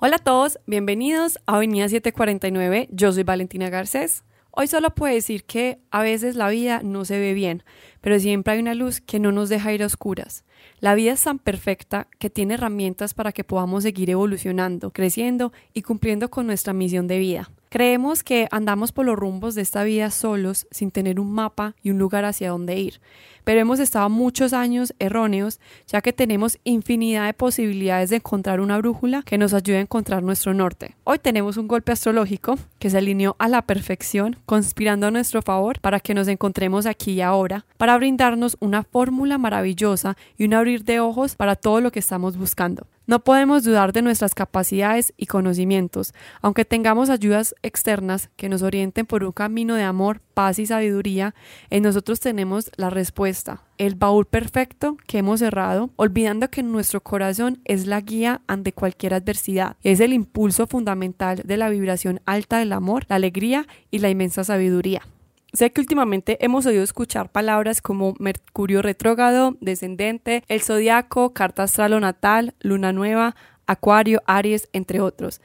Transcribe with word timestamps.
Hola 0.00 0.14
a 0.14 0.18
todos, 0.20 0.60
bienvenidos 0.64 1.40
a 1.46 1.56
Avenida 1.56 1.88
749. 1.88 2.88
Yo 2.92 3.12
soy 3.12 3.24
Valentina 3.24 3.68
Garcés. 3.68 4.22
Hoy 4.52 4.68
solo 4.68 4.90
puedo 4.94 5.12
decir 5.12 5.42
que 5.42 5.80
a 5.90 6.02
veces 6.02 6.36
la 6.36 6.48
vida 6.50 6.82
no 6.84 7.04
se 7.04 7.18
ve 7.18 7.34
bien, 7.34 7.64
pero 8.00 8.20
siempre 8.20 8.52
hay 8.52 8.60
una 8.60 8.76
luz 8.76 9.00
que 9.00 9.18
no 9.18 9.32
nos 9.32 9.48
deja 9.48 9.72
ir 9.72 9.82
a 9.82 9.86
oscuras. 9.86 10.44
La 10.80 10.94
vida 10.94 11.12
es 11.12 11.22
tan 11.22 11.38
perfecta 11.38 12.06
que 12.18 12.30
tiene 12.30 12.54
herramientas 12.54 13.14
para 13.14 13.32
que 13.32 13.44
podamos 13.44 13.82
seguir 13.82 14.10
evolucionando, 14.10 14.90
creciendo 14.90 15.52
y 15.74 15.82
cumpliendo 15.82 16.30
con 16.30 16.46
nuestra 16.46 16.72
misión 16.72 17.06
de 17.06 17.18
vida. 17.18 17.50
Creemos 17.70 18.24
que 18.24 18.48
andamos 18.50 18.92
por 18.92 19.04
los 19.04 19.16
rumbos 19.16 19.54
de 19.54 19.60
esta 19.60 19.84
vida 19.84 20.10
solos, 20.10 20.66
sin 20.70 20.90
tener 20.90 21.20
un 21.20 21.30
mapa 21.30 21.74
y 21.82 21.90
un 21.90 21.98
lugar 21.98 22.24
hacia 22.24 22.48
dónde 22.48 22.78
ir, 22.78 22.98
pero 23.44 23.60
hemos 23.60 23.78
estado 23.78 24.08
muchos 24.08 24.54
años 24.54 24.94
erróneos, 24.98 25.60
ya 25.86 26.00
que 26.00 26.14
tenemos 26.14 26.58
infinidad 26.64 27.26
de 27.26 27.34
posibilidades 27.34 28.08
de 28.08 28.16
encontrar 28.16 28.60
una 28.60 28.78
brújula 28.78 29.22
que 29.22 29.36
nos 29.36 29.52
ayude 29.52 29.78
a 29.78 29.82
encontrar 29.82 30.22
nuestro 30.22 30.54
norte. 30.54 30.96
Hoy 31.04 31.18
tenemos 31.18 31.58
un 31.58 31.68
golpe 31.68 31.92
astrológico 31.92 32.58
que 32.78 32.88
se 32.88 32.98
alineó 32.98 33.36
a 33.38 33.48
la 33.48 33.62
perfección, 33.62 34.36
conspirando 34.46 35.06
a 35.06 35.10
nuestro 35.10 35.42
favor 35.42 35.78
para 35.80 36.00
que 36.00 36.14
nos 36.14 36.28
encontremos 36.28 36.86
aquí 36.86 37.12
y 37.12 37.20
ahora, 37.20 37.66
para 37.76 37.98
brindarnos 37.98 38.56
una 38.60 38.82
fórmula 38.82 39.36
maravillosa 39.36 40.16
y 40.38 40.44
un 40.48 40.54
abrir 40.54 40.84
de 40.84 40.98
ojos 40.98 41.36
para 41.36 41.56
todo 41.56 41.82
lo 41.82 41.92
que 41.92 41.98
estamos 41.98 42.38
buscando. 42.38 42.86
No 43.06 43.20
podemos 43.20 43.64
dudar 43.64 43.92
de 43.92 44.00
nuestras 44.00 44.34
capacidades 44.34 45.12
y 45.16 45.26
conocimientos, 45.26 46.14
aunque 46.40 46.64
tengamos 46.64 47.10
ayudas 47.10 47.54
externas 47.62 48.30
que 48.36 48.48
nos 48.48 48.62
orienten 48.62 49.04
por 49.04 49.24
un 49.24 49.32
camino 49.32 49.74
de 49.74 49.82
amor, 49.82 50.20
paz 50.32 50.58
y 50.58 50.66
sabiduría, 50.66 51.34
en 51.68 51.82
nosotros 51.82 52.20
tenemos 52.20 52.70
la 52.76 52.88
respuesta, 52.88 53.62
el 53.76 53.94
baúl 53.94 54.24
perfecto 54.24 54.96
que 55.06 55.18
hemos 55.18 55.40
cerrado, 55.40 55.90
olvidando 55.96 56.50
que 56.50 56.62
nuestro 56.62 57.02
corazón 57.02 57.60
es 57.64 57.86
la 57.86 58.00
guía 58.00 58.40
ante 58.46 58.72
cualquier 58.72 59.14
adversidad, 59.14 59.76
es 59.82 60.00
el 60.00 60.14
impulso 60.14 60.66
fundamental 60.66 61.42
de 61.44 61.56
la 61.58 61.68
vibración 61.68 62.20
alta 62.24 62.58
del 62.58 62.72
amor, 62.72 63.04
la 63.08 63.16
alegría 63.16 63.66
y 63.90 63.98
la 63.98 64.08
inmensa 64.08 64.44
sabiduría. 64.44 65.02
Sé 65.54 65.72
que 65.72 65.80
últimamente 65.80 66.36
hemos 66.44 66.66
oído 66.66 66.82
escuchar 66.82 67.32
palabras 67.32 67.80
como 67.80 68.14
Mercurio 68.18 68.82
retrógrado, 68.82 69.56
descendente, 69.62 70.44
el 70.46 70.60
zodiaco, 70.60 71.32
carta 71.32 71.62
astral 71.62 71.94
o 71.94 72.00
natal, 72.00 72.54
luna 72.60 72.92
nueva, 72.92 73.34
Acuario, 73.66 74.22
Aries, 74.26 74.68
entre 74.74 75.00
otros. 75.00 75.40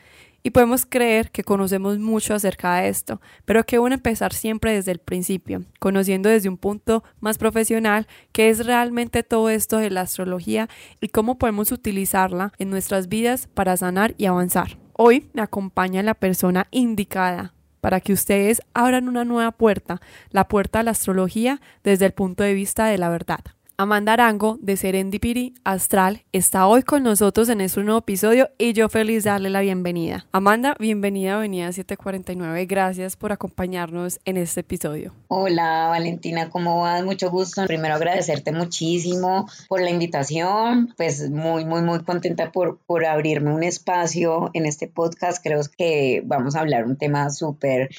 Y 0.45 0.49
podemos 0.49 0.85
creer 0.85 1.31
que 1.31 1.45
conocemos 1.45 1.99
mucho 1.99 2.33
acerca 2.33 2.75
de 2.75 2.89
esto, 2.89 3.21
pero 3.45 3.63
que 3.63 3.77
bueno 3.77 3.95
empezar 3.95 4.33
siempre 4.33 4.73
desde 4.73 4.91
el 4.91 4.99
principio, 4.99 5.63
conociendo 5.79 6.27
desde 6.27 6.49
un 6.49 6.57
punto 6.57 7.05
más 7.21 7.38
profesional 7.38 8.07
qué 8.33 8.49
es 8.49 8.65
realmente 8.65 9.23
todo 9.23 9.49
esto 9.49 9.77
de 9.77 9.89
la 9.89 10.01
astrología 10.01 10.67
y 10.99 11.07
cómo 11.07 11.38
podemos 11.38 11.71
utilizarla 11.71 12.51
en 12.59 12.69
nuestras 12.69 13.07
vidas 13.07 13.47
para 13.53 13.77
sanar 13.77 14.15
y 14.17 14.25
avanzar. 14.25 14.77
Hoy 14.91 15.29
me 15.31 15.41
acompaña 15.41 16.03
la 16.03 16.13
persona 16.13 16.67
indicada 16.71 17.53
para 17.83 17.99
que 17.99 18.13
ustedes 18.13 18.61
abran 18.73 19.09
una 19.09 19.25
nueva 19.25 19.51
puerta, 19.51 19.99
la 20.29 20.47
puerta 20.47 20.79
a 20.79 20.83
la 20.83 20.91
astrología 20.91 21.59
desde 21.83 22.05
el 22.05 22.13
punto 22.13 22.41
de 22.41 22.53
vista 22.53 22.85
de 22.85 22.97
la 22.97 23.09
verdad. 23.09 23.41
Amanda 23.75 24.13
Arango 24.13 24.59
de 24.61 24.77
Serendipity 24.77 25.55
Astral 25.63 26.21
está 26.31 26.67
hoy 26.67 26.83
con 26.83 27.02
nosotros 27.02 27.49
en 27.49 27.59
este 27.59 27.81
nuevo 27.81 27.99
episodio 27.99 28.49
y 28.59 28.73
yo 28.73 28.88
feliz 28.88 29.23
de 29.23 29.31
darle 29.31 29.49
la 29.49 29.61
bienvenida. 29.61 30.27
Amanda, 30.31 30.75
bienvenida 30.77 31.33
a 31.33 31.38
Avenida 31.38 31.71
749. 31.71 32.67
Gracias 32.67 33.17
por 33.17 33.31
acompañarnos 33.31 34.19
en 34.25 34.38
este 34.38 34.59
episodio. 34.59 35.16
Hola 35.27 35.88
Valentina, 35.89 36.51
¿cómo 36.51 36.81
vas? 36.81 37.03
Mucho 37.03 37.31
gusto. 37.31 37.66
Primero 37.66 37.95
agradecerte 37.95 38.51
muchísimo 38.51 39.49
por 39.67 39.81
la 39.81 39.89
invitación. 39.89 40.94
Pues 40.95 41.31
muy, 41.31 41.66
muy, 41.66 41.81
muy 41.81 42.03
contenta 42.03 42.51
por, 42.51 42.77
por 42.85 43.05
abrirme 43.05 43.51
un 43.51 43.63
espacio 43.63 44.51
en 44.53 44.67
este 44.67 44.88
podcast. 44.88 45.44
Creo 45.44 45.61
que 45.75 46.21
vamos 46.23 46.55
a 46.55 46.59
hablar 46.59 46.85
un 46.85 46.95
tema 46.95 47.31
súper 47.31 47.90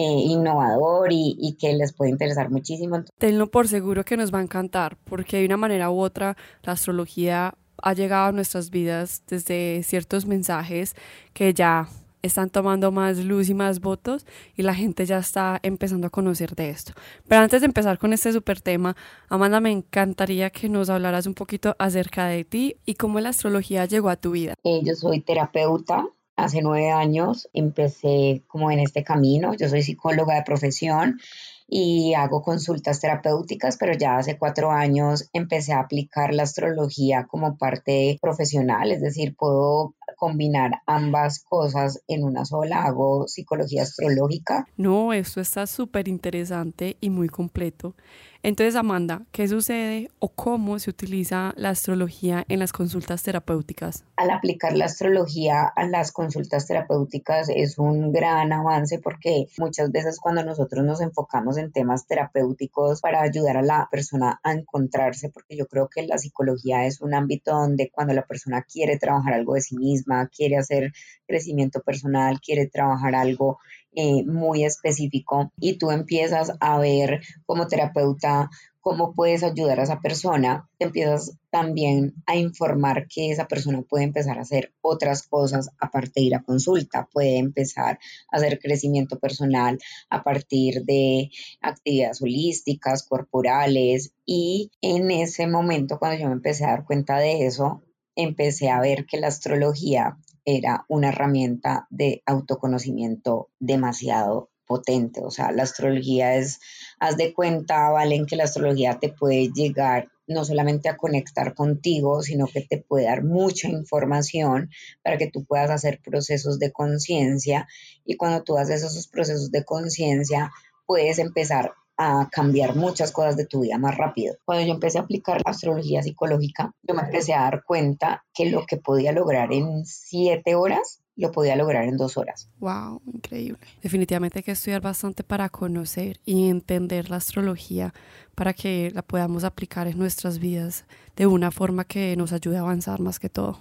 eh, 0.00 0.22
innovador 0.26 1.08
y, 1.10 1.56
que 1.58 1.72
les 1.72 1.92
puede 1.92 2.12
interesar 2.12 2.50
muchísimo. 2.50 3.02
Tenlo 3.18 3.50
por 3.50 3.66
seguro 3.66 4.04
que 4.04 4.16
nos 4.16 4.32
va 4.32 4.38
a 4.38 4.42
encantar, 4.42 4.96
porque 5.02 5.38
de 5.38 5.46
una 5.46 5.56
manera 5.56 5.90
u 5.90 5.98
otra 5.98 6.36
la 6.62 6.74
astrología 6.74 7.56
ha 7.82 7.92
llegado 7.94 8.26
a 8.28 8.32
nuestras 8.32 8.70
vidas 8.70 9.24
desde 9.26 9.82
ciertos 9.82 10.24
mensajes 10.24 10.94
que 11.32 11.52
ya 11.52 11.88
están 12.22 12.48
tomando 12.48 12.92
más 12.92 13.18
luz 13.18 13.48
y 13.48 13.54
más 13.54 13.80
votos 13.80 14.24
y 14.56 14.62
la 14.62 14.74
gente 14.74 15.04
ya 15.04 15.18
está 15.18 15.58
empezando 15.64 16.06
a 16.06 16.10
conocer 16.10 16.54
de 16.54 16.70
esto. 16.70 16.92
Pero 17.26 17.42
antes 17.42 17.60
de 17.62 17.66
empezar 17.66 17.98
con 17.98 18.12
este 18.12 18.32
super 18.32 18.60
tema, 18.60 18.94
Amanda, 19.28 19.58
me 19.58 19.72
encantaría 19.72 20.50
que 20.50 20.68
nos 20.68 20.90
hablaras 20.90 21.26
un 21.26 21.34
poquito 21.34 21.74
acerca 21.80 22.26
de 22.26 22.44
ti 22.44 22.76
y 22.86 22.94
cómo 22.94 23.18
la 23.18 23.30
astrología 23.30 23.84
llegó 23.86 24.10
a 24.10 24.16
tu 24.16 24.30
vida. 24.30 24.54
Eh, 24.62 24.80
yo 24.84 24.94
soy 24.94 25.22
terapeuta, 25.22 26.06
hace 26.38 26.62
nueve 26.62 26.90
años 26.90 27.48
empecé 27.52 28.42
como 28.46 28.70
en 28.70 28.78
este 28.78 29.02
camino. 29.02 29.54
Yo 29.54 29.68
soy 29.68 29.82
psicóloga 29.82 30.36
de 30.36 30.44
profesión 30.44 31.18
y 31.66 32.14
hago 32.14 32.42
consultas 32.42 33.00
terapéuticas, 33.00 33.76
pero 33.76 33.92
ya 33.92 34.16
hace 34.16 34.38
cuatro 34.38 34.70
años 34.70 35.28
empecé 35.34 35.74
a 35.74 35.80
aplicar 35.80 36.32
la 36.32 36.44
astrología 36.44 37.26
como 37.26 37.58
parte 37.58 38.18
profesional, 38.22 38.90
es 38.90 39.02
decir, 39.02 39.34
puedo 39.36 39.94
combinar 40.16 40.80
ambas 40.86 41.40
cosas 41.44 42.02
en 42.08 42.24
una 42.24 42.44
sola, 42.44 42.84
hago 42.84 43.28
psicología 43.28 43.82
astrológica. 43.82 44.66
No, 44.76 45.12
esto 45.12 45.40
está 45.40 45.66
súper 45.66 46.08
interesante 46.08 46.96
y 47.00 47.10
muy 47.10 47.28
completo. 47.28 47.94
Entonces, 48.42 48.76
Amanda, 48.76 49.22
¿qué 49.32 49.48
sucede 49.48 50.10
o 50.20 50.28
cómo 50.28 50.78
se 50.78 50.90
utiliza 50.90 51.52
la 51.56 51.70
astrología 51.70 52.44
en 52.48 52.60
las 52.60 52.72
consultas 52.72 53.22
terapéuticas? 53.24 54.04
Al 54.16 54.30
aplicar 54.30 54.76
la 54.76 54.84
astrología 54.84 55.64
a 55.64 55.86
las 55.86 56.12
consultas 56.12 56.66
terapéuticas 56.66 57.48
es 57.48 57.78
un 57.78 58.12
gran 58.12 58.52
avance 58.52 59.00
porque 59.00 59.46
muchas 59.58 59.90
veces 59.90 60.20
cuando 60.20 60.44
nosotros 60.44 60.84
nos 60.84 61.00
enfocamos 61.00 61.58
en 61.58 61.72
temas 61.72 62.06
terapéuticos 62.06 63.00
para 63.00 63.22
ayudar 63.22 63.56
a 63.56 63.62
la 63.62 63.88
persona 63.90 64.40
a 64.44 64.52
encontrarse, 64.52 65.30
porque 65.30 65.56
yo 65.56 65.66
creo 65.66 65.88
que 65.88 66.06
la 66.06 66.18
psicología 66.18 66.86
es 66.86 67.00
un 67.00 67.14
ámbito 67.14 67.52
donde 67.52 67.90
cuando 67.90 68.14
la 68.14 68.26
persona 68.26 68.62
quiere 68.62 68.98
trabajar 68.98 69.34
algo 69.34 69.54
de 69.54 69.62
sí 69.62 69.76
misma, 69.76 70.28
quiere 70.28 70.58
hacer 70.58 70.92
crecimiento 71.26 71.82
personal, 71.82 72.40
quiere 72.40 72.66
trabajar 72.66 73.16
algo 73.16 73.58
eh, 73.94 74.24
muy 74.24 74.64
específico 74.64 75.50
y 75.58 75.78
tú 75.78 75.90
empiezas 75.90 76.52
a 76.60 76.78
ver 76.78 77.20
como 77.46 77.66
terapeuta 77.66 78.50
cómo 78.80 79.12
puedes 79.12 79.42
ayudar 79.42 79.80
a 79.80 79.82
esa 79.82 80.00
persona, 80.00 80.66
te 80.78 80.86
empiezas 80.86 81.36
también 81.50 82.14
a 82.24 82.36
informar 82.36 83.06
que 83.06 83.30
esa 83.30 83.46
persona 83.46 83.82
puede 83.82 84.04
empezar 84.04 84.38
a 84.38 84.42
hacer 84.42 84.72
otras 84.80 85.22
cosas 85.26 85.70
aparte 85.78 86.12
de 86.16 86.22
ir 86.22 86.34
a 86.34 86.42
consulta, 86.42 87.06
puede 87.12 87.36
empezar 87.36 87.98
a 88.30 88.36
hacer 88.36 88.58
crecimiento 88.58 89.18
personal 89.18 89.78
a 90.08 90.22
partir 90.22 90.84
de 90.84 91.30
actividades 91.60 92.22
holísticas, 92.22 93.06
corporales 93.06 94.12
y 94.24 94.70
en 94.80 95.10
ese 95.10 95.46
momento 95.46 95.98
cuando 95.98 96.20
yo 96.20 96.28
me 96.28 96.32
empecé 96.32 96.64
a 96.64 96.70
dar 96.70 96.84
cuenta 96.86 97.18
de 97.18 97.46
eso, 97.46 97.82
empecé 98.16 98.70
a 98.70 98.80
ver 98.80 99.06
que 99.06 99.18
la 99.18 99.28
astrología 99.28 100.16
era 100.50 100.86
una 100.88 101.10
herramienta 101.10 101.86
de 101.90 102.22
autoconocimiento 102.24 103.50
demasiado 103.60 104.48
potente. 104.66 105.20
O 105.22 105.30
sea, 105.30 105.52
la 105.52 105.64
astrología 105.64 106.36
es, 106.36 106.60
haz 106.98 107.18
de 107.18 107.34
cuenta, 107.34 107.90
Valen, 107.90 108.24
que 108.24 108.36
la 108.36 108.44
astrología 108.44 108.98
te 108.98 109.10
puede 109.10 109.50
llegar 109.52 110.08
no 110.26 110.46
solamente 110.46 110.88
a 110.88 110.96
conectar 110.96 111.54
contigo, 111.54 112.22
sino 112.22 112.46
que 112.46 112.62
te 112.62 112.78
puede 112.78 113.04
dar 113.04 113.24
mucha 113.24 113.68
información 113.68 114.70
para 115.02 115.18
que 115.18 115.30
tú 115.30 115.44
puedas 115.44 115.68
hacer 115.68 116.00
procesos 116.02 116.58
de 116.58 116.72
conciencia. 116.72 117.68
Y 118.06 118.16
cuando 118.16 118.42
tú 118.42 118.56
haces 118.56 118.82
esos 118.82 119.06
procesos 119.06 119.50
de 119.50 119.66
conciencia, 119.66 120.50
puedes 120.86 121.18
empezar 121.18 121.74
a 121.98 122.28
cambiar 122.30 122.76
muchas 122.76 123.10
cosas 123.10 123.36
de 123.36 123.44
tu 123.44 123.60
vida 123.60 123.76
más 123.76 123.96
rápido. 123.96 124.36
Cuando 124.44 124.64
yo 124.64 124.72
empecé 124.72 124.98
a 124.98 125.02
aplicar 125.02 125.42
la 125.44 125.50
astrología 125.50 126.02
psicológica, 126.02 126.72
yo 126.82 126.94
me 126.94 127.02
empecé 127.02 127.34
a 127.34 127.42
dar 127.42 127.64
cuenta 127.64 128.24
que 128.32 128.46
lo 128.46 128.64
que 128.64 128.76
podía 128.76 129.12
lograr 129.12 129.52
en 129.52 129.84
siete 129.84 130.54
horas, 130.54 131.02
lo 131.16 131.32
podía 131.32 131.56
lograr 131.56 131.84
en 131.84 131.96
dos 131.96 132.16
horas. 132.16 132.48
¡Wow! 132.60 133.02
Increíble. 133.12 133.58
Definitivamente 133.82 134.38
hay 134.38 134.44
que 134.44 134.52
estudiar 134.52 134.80
bastante 134.80 135.24
para 135.24 135.48
conocer 135.48 136.20
y 136.24 136.48
entender 136.48 137.10
la 137.10 137.16
astrología 137.16 137.92
para 138.36 138.54
que 138.54 138.92
la 138.94 139.02
podamos 139.02 139.42
aplicar 139.42 139.88
en 139.88 139.98
nuestras 139.98 140.38
vidas 140.38 140.84
de 141.16 141.26
una 141.26 141.50
forma 141.50 141.84
que 141.84 142.14
nos 142.16 142.32
ayude 142.32 142.58
a 142.58 142.60
avanzar 142.60 143.00
más 143.00 143.18
que 143.18 143.28
todo. 143.28 143.58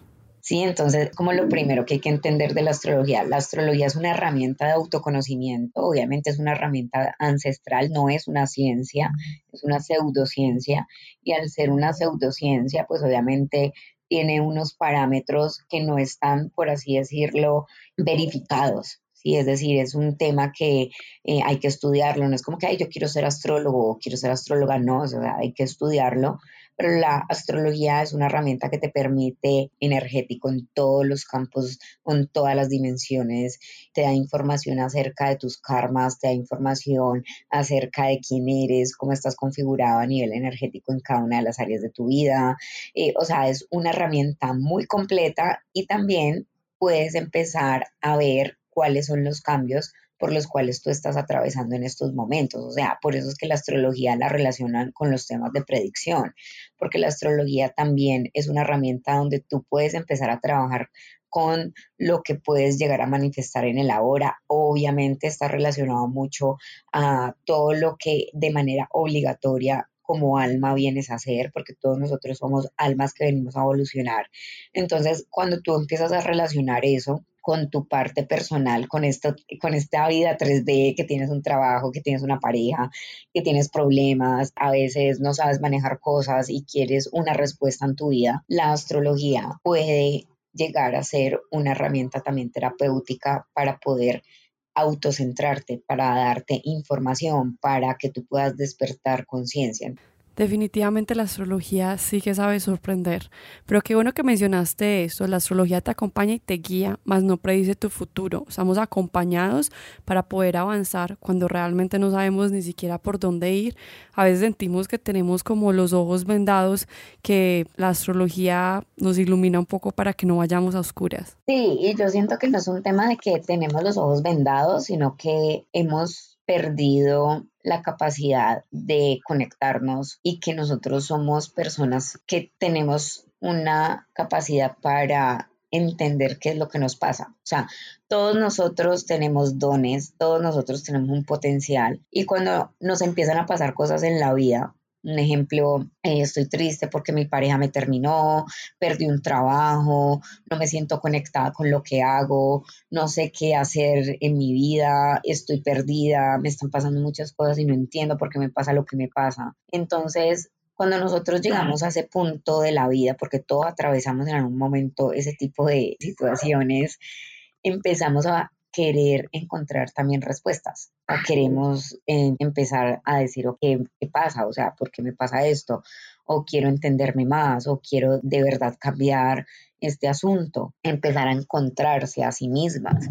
Sí, 0.48 0.62
entonces, 0.64 1.12
como 1.14 1.34
lo 1.34 1.50
primero 1.50 1.86
que 1.86 1.96
hay 1.96 2.00
que 2.00 2.08
entender 2.08 2.54
de 2.54 2.62
la 2.62 2.72
astrología, 2.72 3.26
la 3.26 3.36
astrología 3.36 3.86
es 3.86 3.98
una 3.98 4.12
herramienta 4.12 4.66
de 4.66 4.72
autoconocimiento, 4.72 5.82
obviamente 5.82 6.30
es 6.30 6.40
una 6.40 6.54
herramienta 6.54 7.14
ancestral, 7.20 7.92
no 7.92 8.08
es 8.08 8.30
una 8.30 8.48
ciencia, 8.48 9.12
es 9.52 9.66
una 9.66 9.82
pseudociencia, 9.82 10.88
y 11.22 11.34
al 11.34 11.50
ser 11.50 11.70
una 11.70 11.92
pseudociencia, 11.92 12.86
pues 12.88 13.04
obviamente 13.04 13.74
tiene 14.08 14.40
unos 14.40 14.74
parámetros 14.74 15.66
que 15.68 15.82
no 15.82 15.98
están, 15.98 16.50
por 16.52 16.70
así 16.70 16.96
decirlo, 16.96 17.66
verificados. 17.98 19.02
Sí, 19.12 19.36
es 19.36 19.46
decir, 19.46 19.78
es 19.82 19.96
un 19.96 20.16
tema 20.16 20.54
que 20.58 20.92
eh, 21.26 21.42
hay 21.44 21.60
que 21.60 21.68
estudiarlo, 21.68 22.26
no 22.30 22.36
es 22.36 22.42
como 22.42 22.58
que, 22.58 22.68
ay, 22.68 22.78
yo 22.78 22.88
quiero 22.88 23.10
ser 23.10 23.26
astrólogo 23.26 23.90
o 23.92 23.98
quiero 23.98 24.18
ser 24.18 24.32
astróloga, 24.32 24.80
no, 24.80 25.02
o 25.02 25.08
sea, 25.08 25.36
hay 25.40 25.52
que 25.52 25.64
estudiarlo 25.64 26.40
pero 26.78 26.92
la 27.00 27.26
astrología 27.28 28.04
es 28.04 28.14
una 28.14 28.28
herramienta 28.28 28.70
que 28.70 28.78
te 28.78 28.90
permite 28.90 29.72
energético 29.80 30.50
en 30.50 30.68
todos 30.74 31.06
los 31.06 31.26
campos, 31.26 31.80
en 32.06 32.28
todas 32.28 32.56
las 32.56 32.70
dimensiones, 32.70 33.60
te 33.94 34.04
da 34.04 34.14
información 34.14 34.80
acerca 34.80 35.30
de 35.30 35.38
tus 35.38 35.58
karmas, 35.58 36.20
te 36.20 36.28
da 36.28 36.34
información 36.34 37.24
acerca 37.50 38.06
de 38.06 38.20
quién 38.20 38.48
eres, 38.48 38.96
cómo 38.96 39.12
estás 39.12 39.36
configurado 39.36 40.00
a 40.00 40.06
nivel 40.06 40.34
energético 40.34 40.94
en 40.94 41.00
cada 41.00 41.24
una 41.24 41.38
de 41.38 41.44
las 41.44 41.60
áreas 41.60 41.82
de 41.82 41.90
tu 41.90 42.08
vida. 42.08 42.58
O 43.20 43.26
sea, 43.26 43.50
es 43.50 43.66
una 43.72 43.90
herramienta 43.90 44.54
muy 44.54 44.86
completa 44.86 45.64
y 45.74 45.88
también 45.88 46.48
puedes 46.78 47.16
empezar 47.16 47.88
a 48.02 48.18
ver 48.18 48.58
cuáles 48.70 49.08
son 49.08 49.24
los 49.24 49.42
cambios 49.42 49.94
por 50.18 50.34
los 50.34 50.48
cuales 50.48 50.82
tú 50.82 50.90
estás 50.90 51.18
atravesando 51.18 51.76
en 51.76 51.84
estos 51.84 52.14
momentos. 52.14 52.64
O 52.64 52.72
sea, 52.72 52.98
por 53.02 53.16
eso 53.16 53.30
es 53.30 53.36
que 53.36 53.48
la 53.48 53.56
astrología 53.56 54.16
la 54.16 54.30
relacionan 54.30 54.92
con 54.92 55.12
los 55.12 55.28
temas 55.28 55.52
de 55.54 55.64
predicción, 55.64 56.34
porque 56.78 57.00
la 57.00 57.08
astrología 57.08 57.70
también 57.70 58.30
es 58.34 58.48
una 58.48 58.62
herramienta 58.62 59.16
donde 59.16 59.40
tú 59.40 59.64
puedes 59.70 59.94
empezar 59.94 60.30
a 60.30 60.40
trabajar 60.40 60.90
con 61.30 61.74
lo 61.98 62.24
que 62.24 62.36
puedes 62.36 62.78
llegar 62.78 63.02
a 63.02 63.08
manifestar 63.08 63.66
en 63.66 63.78
el 63.78 63.92
ahora. 63.92 64.38
Obviamente 64.48 65.28
está 65.28 65.48
relacionado 65.48 66.08
mucho 66.08 66.58
a 66.94 67.36
todo 67.46 67.74
lo 67.74 67.98
que 67.98 68.28
de 68.34 68.52
manera 68.52 68.88
obligatoria 68.92 69.90
como 70.02 70.38
alma 70.38 70.74
vienes 70.74 71.12
a 71.12 71.16
hacer, 71.16 71.52
porque 71.54 71.74
todos 71.74 72.00
nosotros 72.00 72.38
somos 72.38 72.70
almas 72.78 73.14
que 73.14 73.26
venimos 73.26 73.58
a 73.58 73.62
evolucionar. 73.62 74.28
Entonces, 74.72 75.28
cuando 75.30 75.62
tú 75.62 75.76
empiezas 75.76 76.14
a 76.14 76.22
relacionar 76.22 76.86
eso 76.86 77.26
con 77.48 77.70
tu 77.70 77.88
parte 77.88 78.24
personal, 78.24 78.90
con, 78.90 79.06
esto, 79.06 79.34
con 79.62 79.74
esta 79.74 80.06
vida 80.10 80.38
3D, 80.38 80.98
que 80.98 81.06
tienes 81.06 81.30
un 81.30 81.42
trabajo, 81.42 81.94
que 81.94 82.02
tienes 82.02 82.22
una 82.22 82.42
pareja, 82.42 82.92
que 83.34 83.42
tienes 83.42 83.70
problemas, 83.70 84.52
a 84.58 84.70
veces 84.70 85.22
no 85.22 85.34
sabes 85.34 85.62
manejar 85.62 86.02
cosas 86.02 86.50
y 86.50 86.66
quieres 86.66 87.08
una 87.14 87.32
respuesta 87.34 87.86
en 87.86 87.96
tu 87.96 88.10
vida, 88.10 88.44
la 88.50 88.74
astrología 88.74 89.62
puede 89.64 90.28
llegar 90.52 90.94
a 90.98 91.04
ser 91.04 91.40
una 91.50 91.72
herramienta 91.72 92.20
también 92.20 92.52
terapéutica 92.52 93.48
para 93.54 93.80
poder 93.80 94.24
autocentrarte, 94.76 95.82
para 95.88 96.16
darte 96.16 96.60
información, 96.66 97.58
para 97.62 97.96
que 97.98 98.10
tú 98.10 98.26
puedas 98.26 98.58
despertar 98.58 99.26
conciencia. 99.26 99.94
Definitivamente 100.38 101.16
la 101.16 101.24
astrología 101.24 101.98
sí 101.98 102.22
que 102.22 102.36
sabe 102.36 102.60
sorprender, 102.60 103.32
pero 103.66 103.82
qué 103.82 103.96
bueno 103.96 104.14
que 104.14 104.22
mencionaste 104.22 105.04
esto, 105.04 105.26
la 105.26 105.38
astrología 105.38 105.82
te 105.82 105.90
acompaña 105.90 106.36
y 106.36 106.40
te 106.40 106.54
guía, 106.54 107.00
mas 107.06 107.24
no 107.24 107.38
predice 107.38 107.74
tu 107.74 107.90
futuro. 107.90 108.46
Estamos 108.48 108.78
acompañados 108.78 109.72
para 110.06 110.30
poder 110.30 110.58
avanzar 110.58 111.18
cuando 111.18 111.48
realmente 111.48 111.98
no 111.98 112.12
sabemos 112.12 112.52
ni 112.52 112.62
siquiera 112.62 113.00
por 113.00 113.18
dónde 113.18 113.52
ir. 113.52 113.76
A 114.14 114.26
veces 114.26 114.42
sentimos 114.42 114.88
que 114.88 115.00
tenemos 115.00 115.44
como 115.44 115.74
los 115.74 115.92
ojos 115.92 116.26
vendados, 116.26 116.88
que 117.24 117.66
la 117.76 117.90
astrología 117.90 118.86
nos 118.96 119.18
ilumina 119.18 119.58
un 119.58 119.66
poco 119.66 119.92
para 119.92 120.14
que 120.14 120.28
no 120.28 120.38
vayamos 120.38 120.76
a 120.76 120.82
oscuras. 120.82 121.36
Sí, 121.48 121.80
y 121.82 121.96
yo 121.96 122.10
siento 122.10 122.38
que 122.38 122.48
no 122.48 122.60
es 122.60 122.68
un 122.68 122.84
tema 122.84 123.10
de 123.10 123.18
que 123.18 123.40
tenemos 123.40 123.82
los 123.82 123.98
ojos 123.98 124.22
vendados, 124.22 124.84
sino 124.86 125.18
que 125.18 125.66
hemos 125.74 126.37
perdido 126.48 127.46
la 127.62 127.84
capacidad 127.84 128.64
de 128.72 129.20
conectarnos 129.26 130.20
y 130.24 130.40
que 130.40 130.56
nosotros 130.56 131.06
somos 131.06 131.50
personas 131.50 132.20
que 132.26 132.52
tenemos 132.58 133.26
una 133.40 134.08
capacidad 134.14 134.78
para 134.82 135.52
entender 135.70 136.40
qué 136.40 136.52
es 136.52 136.58
lo 136.58 136.70
que 136.70 136.80
nos 136.80 136.96
pasa. 136.96 137.28
O 137.32 137.46
sea, 137.46 137.68
todos 138.08 138.38
nosotros 138.38 139.06
tenemos 139.06 139.60
dones, 139.60 140.14
todos 140.18 140.42
nosotros 140.42 140.84
tenemos 140.84 141.10
un 141.10 141.26
potencial 141.26 142.02
y 142.10 142.26
cuando 142.26 142.74
nos 142.80 143.02
empiezan 143.02 143.38
a 143.38 143.46
pasar 143.46 143.74
cosas 143.74 144.02
en 144.04 144.20
la 144.20 144.34
vida, 144.34 144.74
un 145.08 145.20
ejemplo, 145.20 145.90
eh, 146.04 146.22
estoy 146.22 146.48
triste 146.50 146.88
porque 146.88 147.14
mi 147.14 147.26
pareja 147.26 147.58
me 147.58 147.70
terminó, 147.70 148.46
perdí 148.78 149.08
un 149.08 149.22
trabajo, 149.22 150.22
no 150.50 150.58
me 150.58 150.68
siento 150.68 151.00
conectada 151.00 151.54
con 151.54 151.72
lo 151.72 151.82
que 151.82 152.02
hago, 152.02 152.66
no 152.92 153.08
sé 153.08 153.32
qué 153.32 153.56
hacer 153.56 154.18
en 154.20 154.38
mi 154.38 154.52
vida, 154.52 155.22
estoy 155.24 155.62
perdida, 155.62 156.38
me 156.38 156.50
están 156.50 156.70
pasando 156.70 157.00
muchas 157.00 157.32
cosas 157.32 157.58
y 157.58 157.66
no 157.66 157.74
entiendo 157.74 158.18
por 158.18 158.30
qué 158.30 158.40
me 158.40 158.50
pasa 158.50 158.74
lo 158.74 158.86
que 158.86 158.98
me 158.98 159.08
pasa. 159.08 159.56
Entonces, 159.72 160.52
cuando 160.76 161.00
nosotros 161.00 161.42
llegamos 161.42 161.84
a 161.84 161.88
ese 161.88 162.04
punto 162.04 162.60
de 162.60 162.74
la 162.74 162.88
vida, 162.90 163.16
porque 163.18 163.40
todos 163.40 163.66
atravesamos 163.66 164.28
en 164.28 164.36
algún 164.36 164.58
momento 164.58 165.14
ese 165.14 165.34
tipo 165.34 165.66
de 165.66 165.96
situaciones, 166.00 167.00
empezamos 167.64 168.26
a 168.26 168.52
querer 168.78 169.28
encontrar 169.32 169.90
también 169.90 170.22
respuestas. 170.22 170.92
Queremos 171.26 171.98
eh, 172.06 172.36
empezar 172.38 173.02
a 173.06 173.18
decir, 173.18 173.48
¿qué 173.60 173.80
pasa? 174.12 174.46
O 174.46 174.54
sea, 174.54 174.76
¿por 174.78 174.92
qué 174.92 175.02
me 175.02 175.14
pasa 175.14 175.48
esto? 175.48 175.82
O 176.26 176.46
quiero 176.46 176.70
entenderme 176.70 177.26
más, 177.26 177.66
o 177.66 177.82
quiero 177.82 178.20
de 178.22 178.44
verdad 178.44 178.76
cambiar 178.80 179.48
este 179.82 180.08
asunto, 180.08 180.76
empezar 180.84 181.28
a 181.28 181.32
encontrarse 181.32 182.24
a 182.24 182.32
sí 182.32 182.50
mismas. 182.50 183.08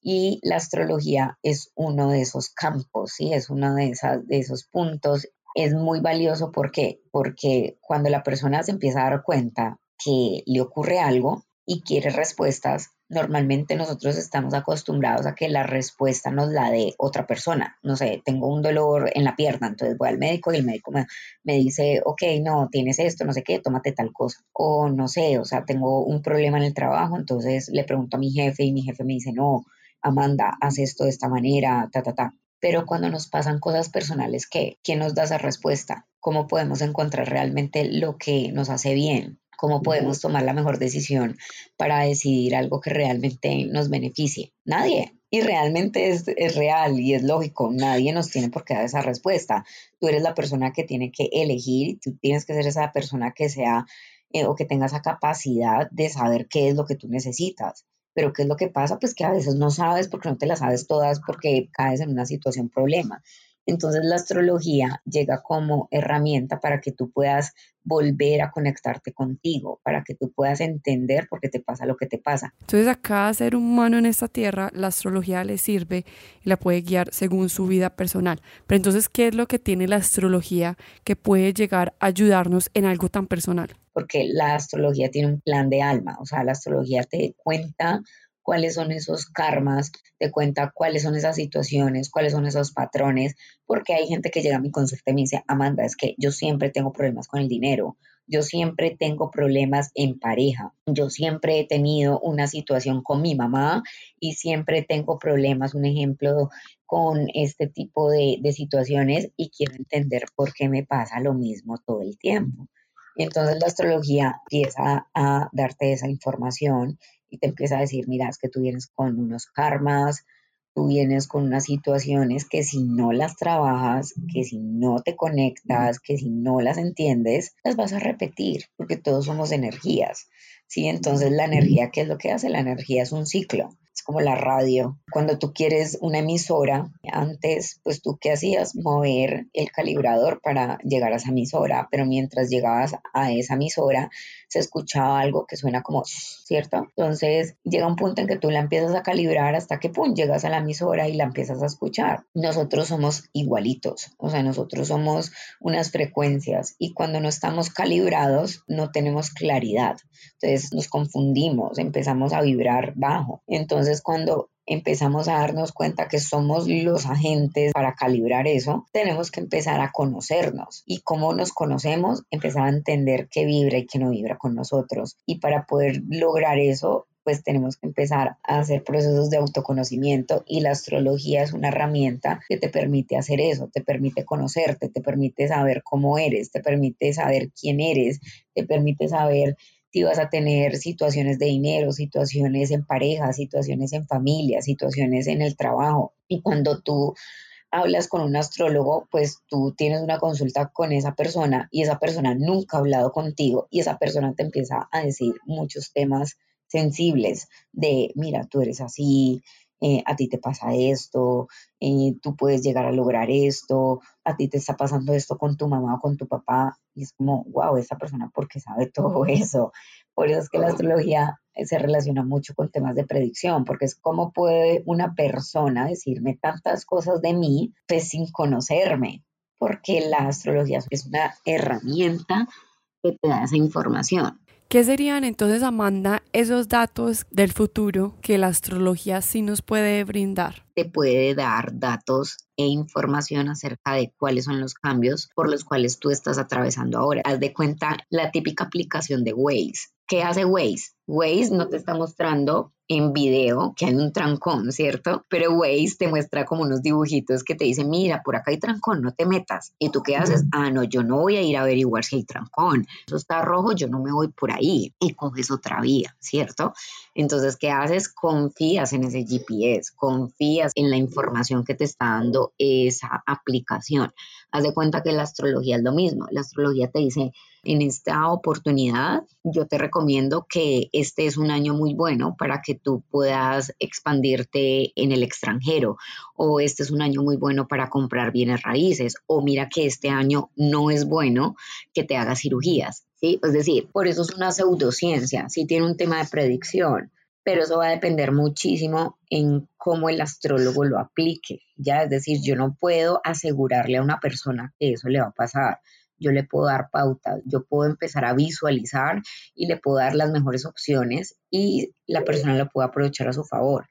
Y 0.00 0.40
la 0.42 0.56
astrología 0.56 1.38
es 1.42 1.72
uno 1.74 2.08
de 2.08 2.22
esos 2.22 2.48
campos, 2.48 3.12
¿sí? 3.12 3.34
Es 3.34 3.50
uno 3.50 3.74
de, 3.74 3.92
de 4.24 4.38
esos 4.38 4.64
puntos. 4.64 5.28
Es 5.54 5.74
muy 5.74 6.00
valioso, 6.00 6.52
¿por 6.52 6.72
qué? 6.72 7.02
Porque 7.10 7.76
cuando 7.82 8.08
la 8.08 8.22
persona 8.22 8.62
se 8.62 8.70
empieza 8.70 9.02
a 9.02 9.10
dar 9.10 9.22
cuenta 9.22 9.78
que 10.02 10.42
le 10.46 10.60
ocurre 10.62 11.00
algo 11.00 11.44
y 11.66 11.82
quiere 11.82 12.08
respuestas, 12.08 12.92
normalmente 13.12 13.76
nosotros 13.76 14.16
estamos 14.16 14.54
acostumbrados 14.54 15.26
a 15.26 15.34
que 15.34 15.48
la 15.48 15.62
respuesta 15.62 16.30
nos 16.30 16.48
la 16.48 16.70
dé 16.70 16.94
otra 16.98 17.26
persona. 17.26 17.76
No 17.82 17.96
sé, 17.96 18.22
tengo 18.24 18.48
un 18.48 18.62
dolor 18.62 19.10
en 19.14 19.24
la 19.24 19.36
pierna, 19.36 19.68
entonces 19.68 19.98
voy 19.98 20.08
al 20.08 20.18
médico 20.18 20.52
y 20.52 20.56
el 20.56 20.64
médico 20.64 20.90
me, 20.90 21.06
dice, 21.54 22.00
ok, 22.04 22.22
no, 22.40 22.68
tienes 22.72 22.98
esto, 22.98 23.24
no 23.24 23.32
sé 23.32 23.42
qué, 23.42 23.58
tómate 23.58 23.92
tal 23.92 24.12
cosa. 24.12 24.40
O 24.52 24.88
no 24.88 25.08
sé, 25.08 25.38
o 25.38 25.44
sea, 25.44 25.64
tengo 25.64 26.04
un 26.04 26.22
problema 26.22 26.56
en 26.56 26.64
el 26.64 26.74
trabajo, 26.74 27.16
entonces 27.16 27.68
le 27.70 27.84
pregunto 27.84 28.16
a 28.16 28.20
mi 28.20 28.30
jefe 28.30 28.64
y 28.64 28.72
mi 28.72 28.82
jefe 28.82 29.04
me 29.04 29.14
dice, 29.14 29.32
no, 29.32 29.64
Amanda, 30.00 30.56
haz 30.60 30.78
esto 30.78 31.04
de 31.04 31.10
esta 31.10 31.28
manera, 31.28 31.88
ta, 31.92 32.02
ta, 32.02 32.14
ta. 32.14 32.34
Pero 32.60 32.86
cuando 32.86 33.10
nos 33.10 33.28
pasan 33.28 33.60
cosas 33.60 33.88
personales, 33.88 34.46
¿qué? 34.48 34.78
¿Quién 34.82 35.00
nos 35.00 35.14
da 35.14 35.24
esa 35.24 35.36
respuesta? 35.36 36.06
¿Cómo 36.20 36.46
podemos 36.46 36.80
encontrar 36.80 37.28
realmente 37.28 37.84
lo 37.84 38.16
que 38.16 38.52
nos 38.52 38.70
hace 38.70 38.94
bien? 38.94 39.41
Cómo 39.62 39.80
podemos 39.80 40.20
tomar 40.20 40.42
la 40.42 40.54
mejor 40.54 40.80
decisión 40.80 41.36
para 41.76 42.00
decidir 42.00 42.56
algo 42.56 42.80
que 42.80 42.90
realmente 42.90 43.64
nos 43.66 43.90
beneficie. 43.90 44.52
Nadie. 44.64 45.12
Y 45.30 45.40
realmente 45.40 46.08
es, 46.08 46.24
real 46.56 46.98
y 46.98 47.14
es 47.14 47.22
lógico, 47.22 47.70
nadie 47.72 48.12
nos 48.12 48.28
tiene 48.28 48.50
por 48.50 48.64
qué 48.64 48.74
dar 48.74 48.84
esa 48.86 49.02
respuesta. 49.02 49.64
Tú 50.00 50.08
eres 50.08 50.22
la 50.22 50.34
persona 50.34 50.72
que 50.72 50.82
tiene 50.82 51.12
que 51.12 51.28
elegir 51.30 51.90
y 51.90 51.96
tú 51.98 52.18
tienes 52.20 52.44
que 52.44 52.54
ser 52.54 52.66
esa 52.66 52.90
persona 52.90 53.34
que 53.36 53.48
sea 53.48 53.86
eh, 54.32 54.46
o 54.46 54.56
que 54.56 54.64
tenga 54.64 54.86
esa 54.86 55.00
capacidad 55.00 55.88
de 55.92 56.08
saber 56.08 56.48
qué 56.50 56.68
es 56.68 56.74
lo 56.74 56.84
que 56.84 56.96
tú 56.96 57.06
necesitas. 57.06 57.86
Pero 58.14 58.32
¿qué 58.32 58.42
es 58.42 58.48
lo 58.48 58.56
que 58.56 58.66
pasa? 58.66 58.98
Pues 58.98 59.14
que 59.14 59.24
a 59.24 59.30
veces 59.30 59.54
no 59.54 59.70
sabes 59.70 60.08
porque 60.08 60.28
no 60.28 60.38
te 60.38 60.46
las 60.46 60.58
sabes 60.58 60.88
todas 60.88 61.20
porque 61.24 61.68
caes 61.72 62.00
en 62.00 62.10
una 62.10 62.26
situación 62.26 62.68
problema. 62.68 63.22
Entonces 63.66 64.04
la 64.04 64.16
astrología 64.16 65.02
llega 65.04 65.42
como 65.42 65.88
herramienta 65.90 66.60
para 66.60 66.80
que 66.80 66.92
tú 66.92 67.10
puedas 67.10 67.52
volver 67.84 68.42
a 68.42 68.50
conectarte 68.50 69.12
contigo, 69.12 69.80
para 69.82 70.04
que 70.04 70.14
tú 70.14 70.32
puedas 70.32 70.60
entender 70.60 71.26
por 71.28 71.40
qué 71.40 71.48
te 71.48 71.60
pasa 71.60 71.86
lo 71.86 71.96
que 71.96 72.06
te 72.06 72.18
pasa. 72.18 72.54
Entonces 72.60 72.88
a 72.88 72.94
cada 72.94 73.32
ser 73.34 73.56
humano 73.56 73.98
en 73.98 74.06
esta 74.06 74.28
tierra 74.28 74.70
la 74.72 74.88
astrología 74.88 75.44
le 75.44 75.58
sirve 75.58 76.04
y 76.44 76.48
la 76.48 76.56
puede 76.56 76.82
guiar 76.82 77.12
según 77.12 77.48
su 77.48 77.66
vida 77.66 77.90
personal. 77.90 78.40
Pero 78.66 78.76
entonces, 78.76 79.08
¿qué 79.08 79.28
es 79.28 79.34
lo 79.34 79.46
que 79.46 79.58
tiene 79.58 79.88
la 79.88 79.96
astrología 79.96 80.76
que 81.04 81.16
puede 81.16 81.52
llegar 81.52 81.94
a 82.00 82.06
ayudarnos 82.06 82.70
en 82.74 82.84
algo 82.84 83.08
tan 83.08 83.26
personal? 83.26 83.70
Porque 83.92 84.26
la 84.32 84.54
astrología 84.54 85.10
tiene 85.10 85.28
un 85.28 85.40
plan 85.40 85.68
de 85.68 85.82
alma, 85.82 86.16
o 86.20 86.24
sea, 86.24 86.44
la 86.44 86.52
astrología 86.52 87.04
te 87.04 87.34
cuenta 87.36 88.00
cuáles 88.42 88.74
son 88.74 88.92
esos 88.92 89.26
karmas, 89.26 89.92
te 90.18 90.30
cuenta 90.30 90.72
cuáles 90.74 91.02
son 91.02 91.16
esas 91.16 91.36
situaciones, 91.36 92.10
cuáles 92.10 92.32
son 92.32 92.46
esos 92.46 92.72
patrones, 92.72 93.34
porque 93.66 93.94
hay 93.94 94.06
gente 94.06 94.30
que 94.30 94.42
llega 94.42 94.56
a 94.56 94.60
mi 94.60 94.70
consulta 94.70 95.10
y 95.10 95.14
me 95.14 95.20
dice, 95.22 95.42
Amanda, 95.46 95.84
es 95.84 95.96
que 95.96 96.14
yo 96.18 96.32
siempre 96.32 96.70
tengo 96.70 96.92
problemas 96.92 97.28
con 97.28 97.40
el 97.40 97.48
dinero, 97.48 97.96
yo 98.26 98.42
siempre 98.42 98.96
tengo 98.98 99.30
problemas 99.30 99.90
en 99.94 100.18
pareja, 100.18 100.74
yo 100.86 101.10
siempre 101.10 101.60
he 101.60 101.66
tenido 101.66 102.20
una 102.20 102.46
situación 102.46 103.02
con 103.02 103.20
mi 103.20 103.34
mamá 103.34 103.82
y 104.18 104.34
siempre 104.34 104.82
tengo 104.82 105.18
problemas, 105.18 105.74
un 105.74 105.84
ejemplo, 105.84 106.50
con 106.86 107.28
este 107.34 107.68
tipo 107.68 108.10
de, 108.10 108.38
de 108.40 108.52
situaciones 108.52 109.30
y 109.36 109.50
quiero 109.50 109.74
entender 109.74 110.24
por 110.34 110.52
qué 110.52 110.68
me 110.68 110.84
pasa 110.84 111.20
lo 111.20 111.34
mismo 111.34 111.78
todo 111.78 112.02
el 112.02 112.18
tiempo. 112.18 112.68
Entonces 113.16 113.58
la 113.60 113.66
astrología 113.66 114.40
empieza 114.44 115.08
a 115.14 115.48
darte 115.52 115.92
esa 115.92 116.08
información 116.08 116.98
y 117.32 117.38
te 117.38 117.48
empieza 117.48 117.78
a 117.78 117.80
decir, 117.80 118.06
mira, 118.08 118.28
es 118.28 118.36
que 118.36 118.50
tú 118.50 118.60
vienes 118.60 118.88
con 118.94 119.18
unos 119.18 119.46
karmas, 119.46 120.26
tú 120.74 120.88
vienes 120.88 121.26
con 121.26 121.44
unas 121.44 121.64
situaciones 121.64 122.46
que 122.46 122.62
si 122.62 122.84
no 122.84 123.12
las 123.12 123.36
trabajas, 123.36 124.12
que 124.32 124.44
si 124.44 124.58
no 124.58 125.00
te 125.02 125.16
conectas, 125.16 125.98
que 125.98 126.18
si 126.18 126.28
no 126.28 126.60
las 126.60 126.76
entiendes, 126.76 127.54
las 127.64 127.76
vas 127.76 127.94
a 127.94 127.98
repetir, 127.98 128.64
porque 128.76 128.98
todos 128.98 129.24
somos 129.24 129.50
energías. 129.50 130.28
¿sí? 130.66 130.88
Entonces 130.88 131.32
la 131.32 131.46
energía, 131.46 131.90
¿qué 131.90 132.02
es 132.02 132.08
lo 132.08 132.18
que 132.18 132.32
hace? 132.32 132.50
La 132.50 132.60
energía 132.60 133.02
es 133.02 133.12
un 133.12 133.26
ciclo. 133.26 133.70
Es 133.94 134.02
como 134.02 134.20
la 134.20 134.34
radio. 134.34 134.98
Cuando 135.10 135.38
tú 135.38 135.52
quieres 135.52 135.98
una 136.00 136.18
emisora, 136.18 136.90
antes, 137.10 137.80
pues 137.82 138.00
tú 138.00 138.18
qué 138.20 138.32
hacías? 138.32 138.74
Mover 138.74 139.46
el 139.52 139.70
calibrador 139.70 140.40
para 140.42 140.78
llegar 140.78 141.12
a 141.12 141.16
esa 141.16 141.30
emisora, 141.30 141.88
pero 141.90 142.06
mientras 142.06 142.48
llegabas 142.48 142.94
a 143.12 143.32
esa 143.32 143.54
emisora, 143.54 144.10
se 144.48 144.58
escuchaba 144.58 145.20
algo 145.20 145.46
que 145.46 145.56
suena 145.56 145.82
como, 145.82 146.04
¿cierto? 146.04 146.86
Entonces 146.96 147.56
llega 147.64 147.86
un 147.86 147.96
punto 147.96 148.20
en 148.20 148.26
que 148.26 148.36
tú 148.36 148.50
la 148.50 148.60
empiezas 148.60 148.94
a 148.94 149.02
calibrar 149.02 149.54
hasta 149.54 149.78
que, 149.78 149.90
pum, 149.90 150.14
llegas 150.14 150.44
a 150.44 150.50
la 150.50 150.58
emisora 150.58 151.08
y 151.08 151.14
la 151.14 151.24
empiezas 151.24 151.62
a 151.62 151.66
escuchar. 151.66 152.24
Nosotros 152.34 152.88
somos 152.88 153.24
igualitos, 153.32 154.12
o 154.18 154.30
sea, 154.30 154.42
nosotros 154.42 154.88
somos 154.88 155.32
unas 155.60 155.90
frecuencias 155.90 156.76
y 156.78 156.92
cuando 156.92 157.20
no 157.20 157.28
estamos 157.28 157.70
calibrados, 157.70 158.62
no 158.66 158.90
tenemos 158.90 159.30
claridad. 159.30 159.96
Entonces 160.40 160.72
nos 160.72 160.88
confundimos, 160.88 161.78
empezamos 161.78 162.32
a 162.32 162.42
vibrar 162.42 162.92
bajo. 162.94 163.42
Entonces 163.46 163.81
cuando 164.02 164.50
empezamos 164.66 165.28
a 165.28 165.34
darnos 165.34 165.72
cuenta 165.72 166.08
que 166.08 166.20
somos 166.20 166.68
los 166.68 167.06
agentes 167.06 167.72
para 167.72 167.94
calibrar 167.94 168.46
eso, 168.46 168.86
tenemos 168.92 169.30
que 169.30 169.40
empezar 169.40 169.80
a 169.80 169.92
conocernos. 169.92 170.82
Y 170.86 171.00
cómo 171.00 171.34
nos 171.34 171.52
conocemos, 171.52 172.22
empezar 172.30 172.64
a 172.64 172.70
entender 172.70 173.28
qué 173.28 173.44
vibra 173.44 173.78
y 173.78 173.86
qué 173.86 173.98
no 173.98 174.10
vibra 174.10 174.38
con 174.38 174.54
nosotros. 174.54 175.16
Y 175.26 175.38
para 175.40 175.66
poder 175.66 176.02
lograr 176.08 176.58
eso, 176.58 177.06
pues 177.24 177.44
tenemos 177.44 177.76
que 177.76 177.86
empezar 177.86 178.36
a 178.42 178.58
hacer 178.58 178.82
procesos 178.82 179.30
de 179.30 179.36
autoconocimiento 179.36 180.42
y 180.46 180.60
la 180.60 180.72
astrología 180.72 181.42
es 181.42 181.52
una 181.52 181.68
herramienta 181.68 182.40
que 182.48 182.56
te 182.56 182.68
permite 182.68 183.16
hacer 183.16 183.40
eso, 183.40 183.68
te 183.72 183.80
permite 183.80 184.24
conocerte, 184.24 184.88
te 184.88 185.00
permite 185.00 185.46
saber 185.48 185.82
cómo 185.84 186.18
eres, 186.18 186.50
te 186.50 186.60
permite 186.60 187.12
saber 187.12 187.50
quién 187.52 187.80
eres, 187.80 188.20
te 188.54 188.64
permite 188.64 189.08
saber 189.08 189.56
si 189.92 190.02
vas 190.02 190.18
a 190.18 190.30
tener 190.30 190.76
situaciones 190.76 191.38
de 191.38 191.46
dinero, 191.46 191.92
situaciones 191.92 192.70
en 192.70 192.84
pareja, 192.84 193.32
situaciones 193.32 193.92
en 193.92 194.06
familia, 194.06 194.62
situaciones 194.62 195.26
en 195.26 195.42
el 195.42 195.54
trabajo. 195.54 196.14
Y 196.28 196.40
cuando 196.40 196.80
tú 196.80 197.14
hablas 197.70 198.08
con 198.08 198.22
un 198.22 198.34
astrólogo, 198.36 199.06
pues 199.10 199.40
tú 199.48 199.74
tienes 199.76 200.00
una 200.02 200.18
consulta 200.18 200.68
con 200.68 200.92
esa 200.92 201.14
persona 201.14 201.68
y 201.70 201.82
esa 201.82 201.98
persona 201.98 202.34
nunca 202.34 202.76
ha 202.76 202.80
hablado 202.80 203.12
contigo 203.12 203.68
y 203.70 203.80
esa 203.80 203.98
persona 203.98 204.34
te 204.34 204.44
empieza 204.44 204.88
a 204.90 205.02
decir 205.04 205.34
muchos 205.44 205.92
temas 205.92 206.38
sensibles 206.66 207.48
de, 207.72 208.12
mira, 208.14 208.46
tú 208.46 208.62
eres 208.62 208.80
así, 208.80 209.42
eh, 209.84 210.00
a 210.06 210.14
ti 210.14 210.28
te 210.28 210.38
pasa 210.38 210.72
esto, 210.74 211.48
eh, 211.80 212.14
tú 212.22 212.36
puedes 212.36 212.62
llegar 212.62 212.86
a 212.86 212.92
lograr 212.92 213.30
esto, 213.32 214.00
a 214.22 214.36
ti 214.36 214.46
te 214.46 214.58
está 214.58 214.76
pasando 214.76 215.12
esto 215.12 215.36
con 215.36 215.56
tu 215.56 215.66
mamá 215.66 215.96
o 215.96 216.00
con 216.00 216.16
tu 216.16 216.28
papá. 216.28 216.78
Y 216.94 217.02
es 217.02 217.12
como, 217.14 217.42
wow, 217.48 217.76
esa 217.76 217.98
persona 217.98 218.30
porque 218.32 218.60
sabe 218.60 218.86
todo 218.94 219.26
eso. 219.26 219.72
Por 220.14 220.30
eso 220.30 220.38
es 220.38 220.48
que 220.48 220.58
la 220.58 220.68
astrología 220.68 221.40
eh, 221.54 221.66
se 221.66 221.80
relaciona 221.80 222.22
mucho 222.22 222.54
con 222.54 222.70
temas 222.70 222.94
de 222.94 223.04
predicción, 223.04 223.64
porque 223.64 223.86
es 223.86 223.96
cómo 223.96 224.30
puede 224.30 224.84
una 224.86 225.16
persona 225.16 225.86
decirme 225.86 226.38
tantas 226.40 226.84
cosas 226.84 227.20
de 227.20 227.34
mí, 227.34 227.74
pues 227.88 228.08
sin 228.08 228.30
conocerme, 228.30 229.24
porque 229.58 230.00
la 230.08 230.28
astrología 230.28 230.78
es 230.90 231.06
una 231.06 231.34
herramienta 231.44 232.46
que 233.02 233.18
te 233.20 233.28
da 233.28 233.42
esa 233.42 233.56
información. 233.56 234.41
¿Qué 234.72 234.84
serían 234.84 235.22
entonces, 235.24 235.62
Amanda, 235.62 236.22
esos 236.32 236.66
datos 236.66 237.26
del 237.30 237.52
futuro 237.52 238.16
que 238.22 238.38
la 238.38 238.46
astrología 238.46 239.20
sí 239.20 239.42
nos 239.42 239.60
puede 239.60 240.02
brindar? 240.04 240.64
Te 240.74 240.86
puede 240.86 241.34
dar 241.34 241.78
datos 241.78 242.38
e 242.56 242.64
información 242.64 243.50
acerca 243.50 243.92
de 243.92 244.14
cuáles 244.18 244.46
son 244.46 244.62
los 244.62 244.72
cambios 244.72 245.28
por 245.34 245.50
los 245.50 245.64
cuales 245.64 245.98
tú 245.98 246.08
estás 246.08 246.38
atravesando 246.38 246.96
ahora. 246.96 247.20
Haz 247.26 247.38
de 247.38 247.52
cuenta 247.52 247.98
la 248.08 248.30
típica 248.30 248.64
aplicación 248.64 249.24
de 249.24 249.34
Waze. 249.34 249.90
¿Qué 250.08 250.22
hace 250.22 250.46
Waze? 250.46 250.92
Waze 251.06 251.50
no 251.50 251.68
te 251.68 251.76
está 251.76 251.92
mostrando 251.92 252.72
en 252.88 253.12
video 253.12 253.74
que 253.76 253.86
hay 253.86 253.94
un 253.94 254.12
trancón, 254.12 254.72
¿cierto? 254.72 255.24
Pero 255.28 255.52
Waze 255.52 255.96
te 255.98 256.08
muestra 256.08 256.44
como 256.44 256.62
unos 256.62 256.82
dibujitos 256.82 257.44
que 257.44 257.54
te 257.54 257.64
dicen, 257.64 257.88
mira, 257.88 258.22
por 258.22 258.36
acá 258.36 258.50
hay 258.50 258.58
trancón, 258.58 259.02
no 259.02 259.12
te 259.12 259.26
metas. 259.26 259.72
Y 259.78 259.90
tú 259.90 260.02
qué 260.02 260.16
haces, 260.16 260.44
ah, 260.52 260.70
no, 260.70 260.82
yo 260.82 261.02
no 261.02 261.18
voy 261.18 261.36
a 261.36 261.42
ir 261.42 261.56
a 261.56 261.62
averiguar 261.62 262.04
si 262.04 262.16
hay 262.16 262.24
trancón. 262.24 262.86
Eso 263.06 263.16
está 263.16 263.42
rojo, 263.42 263.72
yo 263.72 263.88
no 263.88 264.00
me 264.00 264.12
voy 264.12 264.28
por 264.28 264.52
ahí. 264.52 264.92
Y 265.00 265.14
coges 265.14 265.50
otra 265.50 265.80
vía, 265.80 266.14
¿cierto? 266.18 266.74
Entonces, 267.14 267.56
¿qué 267.56 267.70
haces? 267.70 268.08
Confías 268.08 268.92
en 268.92 269.04
ese 269.04 269.24
GPS, 269.24 269.92
confías 269.94 270.72
en 270.74 270.90
la 270.90 270.96
información 270.96 271.64
que 271.64 271.74
te 271.74 271.84
está 271.84 272.06
dando 272.06 272.52
esa 272.58 273.22
aplicación. 273.26 274.12
Haz 274.50 274.62
de 274.62 274.74
cuenta 274.74 275.02
que 275.02 275.12
la 275.12 275.22
astrología 275.22 275.76
es 275.76 275.82
lo 275.82 275.92
mismo. 275.92 276.26
La 276.30 276.40
astrología 276.40 276.90
te 276.90 276.98
dice, 276.98 277.32
en 277.64 277.80
esta 277.80 278.28
oportunidad, 278.28 279.22
yo 279.44 279.66
te 279.66 279.78
recomiendo 279.78 280.46
que 280.48 280.88
este 280.92 281.26
es 281.26 281.36
un 281.36 281.50
año 281.50 281.74
muy 281.74 281.94
bueno 281.94 282.34
para 282.36 282.60
que 282.60 282.71
tú 282.74 283.02
puedas 283.10 283.74
expandirte 283.78 284.92
en 284.94 285.12
el 285.12 285.22
extranjero 285.22 285.96
o 286.34 286.60
este 286.60 286.82
es 286.82 286.90
un 286.90 287.02
año 287.02 287.22
muy 287.22 287.36
bueno 287.36 287.68
para 287.68 287.90
comprar 287.90 288.32
bienes 288.32 288.62
raíces 288.62 289.14
o 289.26 289.42
mira 289.42 289.68
que 289.68 289.86
este 289.86 290.08
año 290.08 290.50
no 290.56 290.90
es 290.90 291.06
bueno 291.06 291.56
que 291.92 292.04
te 292.04 292.16
hagas 292.16 292.40
cirugías. 292.40 293.04
¿sí? 293.16 293.40
Es 293.42 293.52
decir, 293.52 293.88
por 293.92 294.06
eso 294.06 294.22
es 294.22 294.34
una 294.34 294.52
pseudociencia, 294.52 295.48
sí 295.48 295.66
tiene 295.66 295.86
un 295.86 295.96
tema 295.96 296.22
de 296.22 296.28
predicción 296.28 297.10
pero 297.44 297.62
eso 297.62 297.78
va 297.78 297.88
a 297.88 297.90
depender 297.90 298.32
muchísimo 298.32 299.18
en 299.28 299.68
cómo 299.76 300.08
el 300.08 300.20
astrólogo 300.20 300.84
lo 300.84 300.98
aplique, 300.98 301.60
ya 301.76 302.02
es 302.04 302.10
decir, 302.10 302.38
yo 302.42 302.56
no 302.56 302.76
puedo 302.78 303.20
asegurarle 303.24 303.98
a 303.98 304.02
una 304.02 304.20
persona 304.20 304.74
que 304.78 304.92
eso 304.92 305.08
le 305.08 305.20
va 305.20 305.28
a 305.28 305.32
pasar 305.32 305.80
yo 306.22 306.32
le 306.32 306.44
puedo 306.44 306.66
dar 306.66 306.88
pautas, 306.90 307.40
yo 307.44 307.64
puedo 307.64 307.90
empezar 307.90 308.24
a 308.24 308.34
visualizar 308.34 309.20
y 309.54 309.66
le 309.66 309.76
puedo 309.76 309.98
dar 309.98 310.14
las 310.14 310.30
mejores 310.30 310.64
opciones 310.64 311.36
y 311.50 311.92
la 312.06 312.24
persona 312.24 312.56
lo 312.56 312.68
puede 312.68 312.88
aprovechar 312.88 313.28
a 313.28 313.32
su 313.32 313.44
favor. 313.44 313.86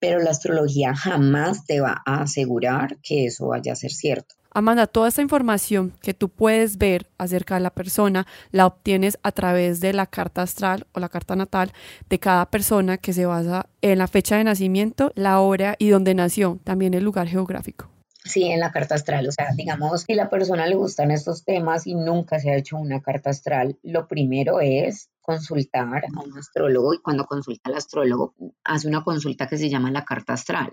Pero 0.00 0.20
la 0.20 0.30
astrología 0.30 0.94
jamás 0.94 1.64
te 1.64 1.80
va 1.80 2.02
a 2.06 2.22
asegurar 2.22 2.98
que 3.02 3.26
eso 3.26 3.48
vaya 3.48 3.72
a 3.72 3.76
ser 3.76 3.90
cierto. 3.90 4.34
Amanda, 4.50 4.86
toda 4.86 5.08
esta 5.08 5.22
información 5.22 5.92
que 6.00 6.14
tú 6.14 6.30
puedes 6.30 6.78
ver 6.78 7.06
acerca 7.18 7.54
de 7.56 7.60
la 7.60 7.70
persona 7.70 8.26
la 8.50 8.66
obtienes 8.66 9.18
a 9.22 9.30
través 9.32 9.80
de 9.80 9.92
la 9.92 10.06
carta 10.06 10.42
astral 10.42 10.86
o 10.92 11.00
la 11.00 11.08
carta 11.08 11.36
natal 11.36 11.72
de 12.08 12.18
cada 12.18 12.50
persona 12.50 12.96
que 12.96 13.12
se 13.12 13.26
basa 13.26 13.68
en 13.82 13.98
la 13.98 14.08
fecha 14.08 14.36
de 14.36 14.44
nacimiento, 14.44 15.12
la 15.14 15.40
hora 15.40 15.76
y 15.78 15.90
donde 15.90 16.14
nació, 16.14 16.58
también 16.64 16.94
el 16.94 17.04
lugar 17.04 17.28
geográfico. 17.28 17.90
Sí, 18.24 18.44
en 18.44 18.60
la 18.60 18.72
carta 18.72 18.96
astral, 18.96 19.28
o 19.28 19.32
sea, 19.32 19.52
digamos, 19.54 20.02
si 20.02 20.14
la 20.14 20.28
persona 20.28 20.66
le 20.66 20.74
gustan 20.74 21.10
estos 21.10 21.44
temas 21.44 21.86
y 21.86 21.94
nunca 21.94 22.38
se 22.40 22.50
ha 22.50 22.56
hecho 22.56 22.76
una 22.76 23.00
carta 23.00 23.30
astral, 23.30 23.78
lo 23.82 24.08
primero 24.08 24.60
es 24.60 25.08
consultar 25.20 26.04
a 26.04 26.20
un 26.20 26.36
astrólogo 26.36 26.94
y 26.94 26.98
cuando 26.98 27.26
consulta 27.26 27.70
al 27.70 27.76
astrólogo 27.76 28.34
hace 28.64 28.88
una 28.88 29.04
consulta 29.04 29.46
que 29.46 29.56
se 29.56 29.68
llama 29.68 29.90
la 29.90 30.04
carta 30.04 30.32
astral. 30.32 30.70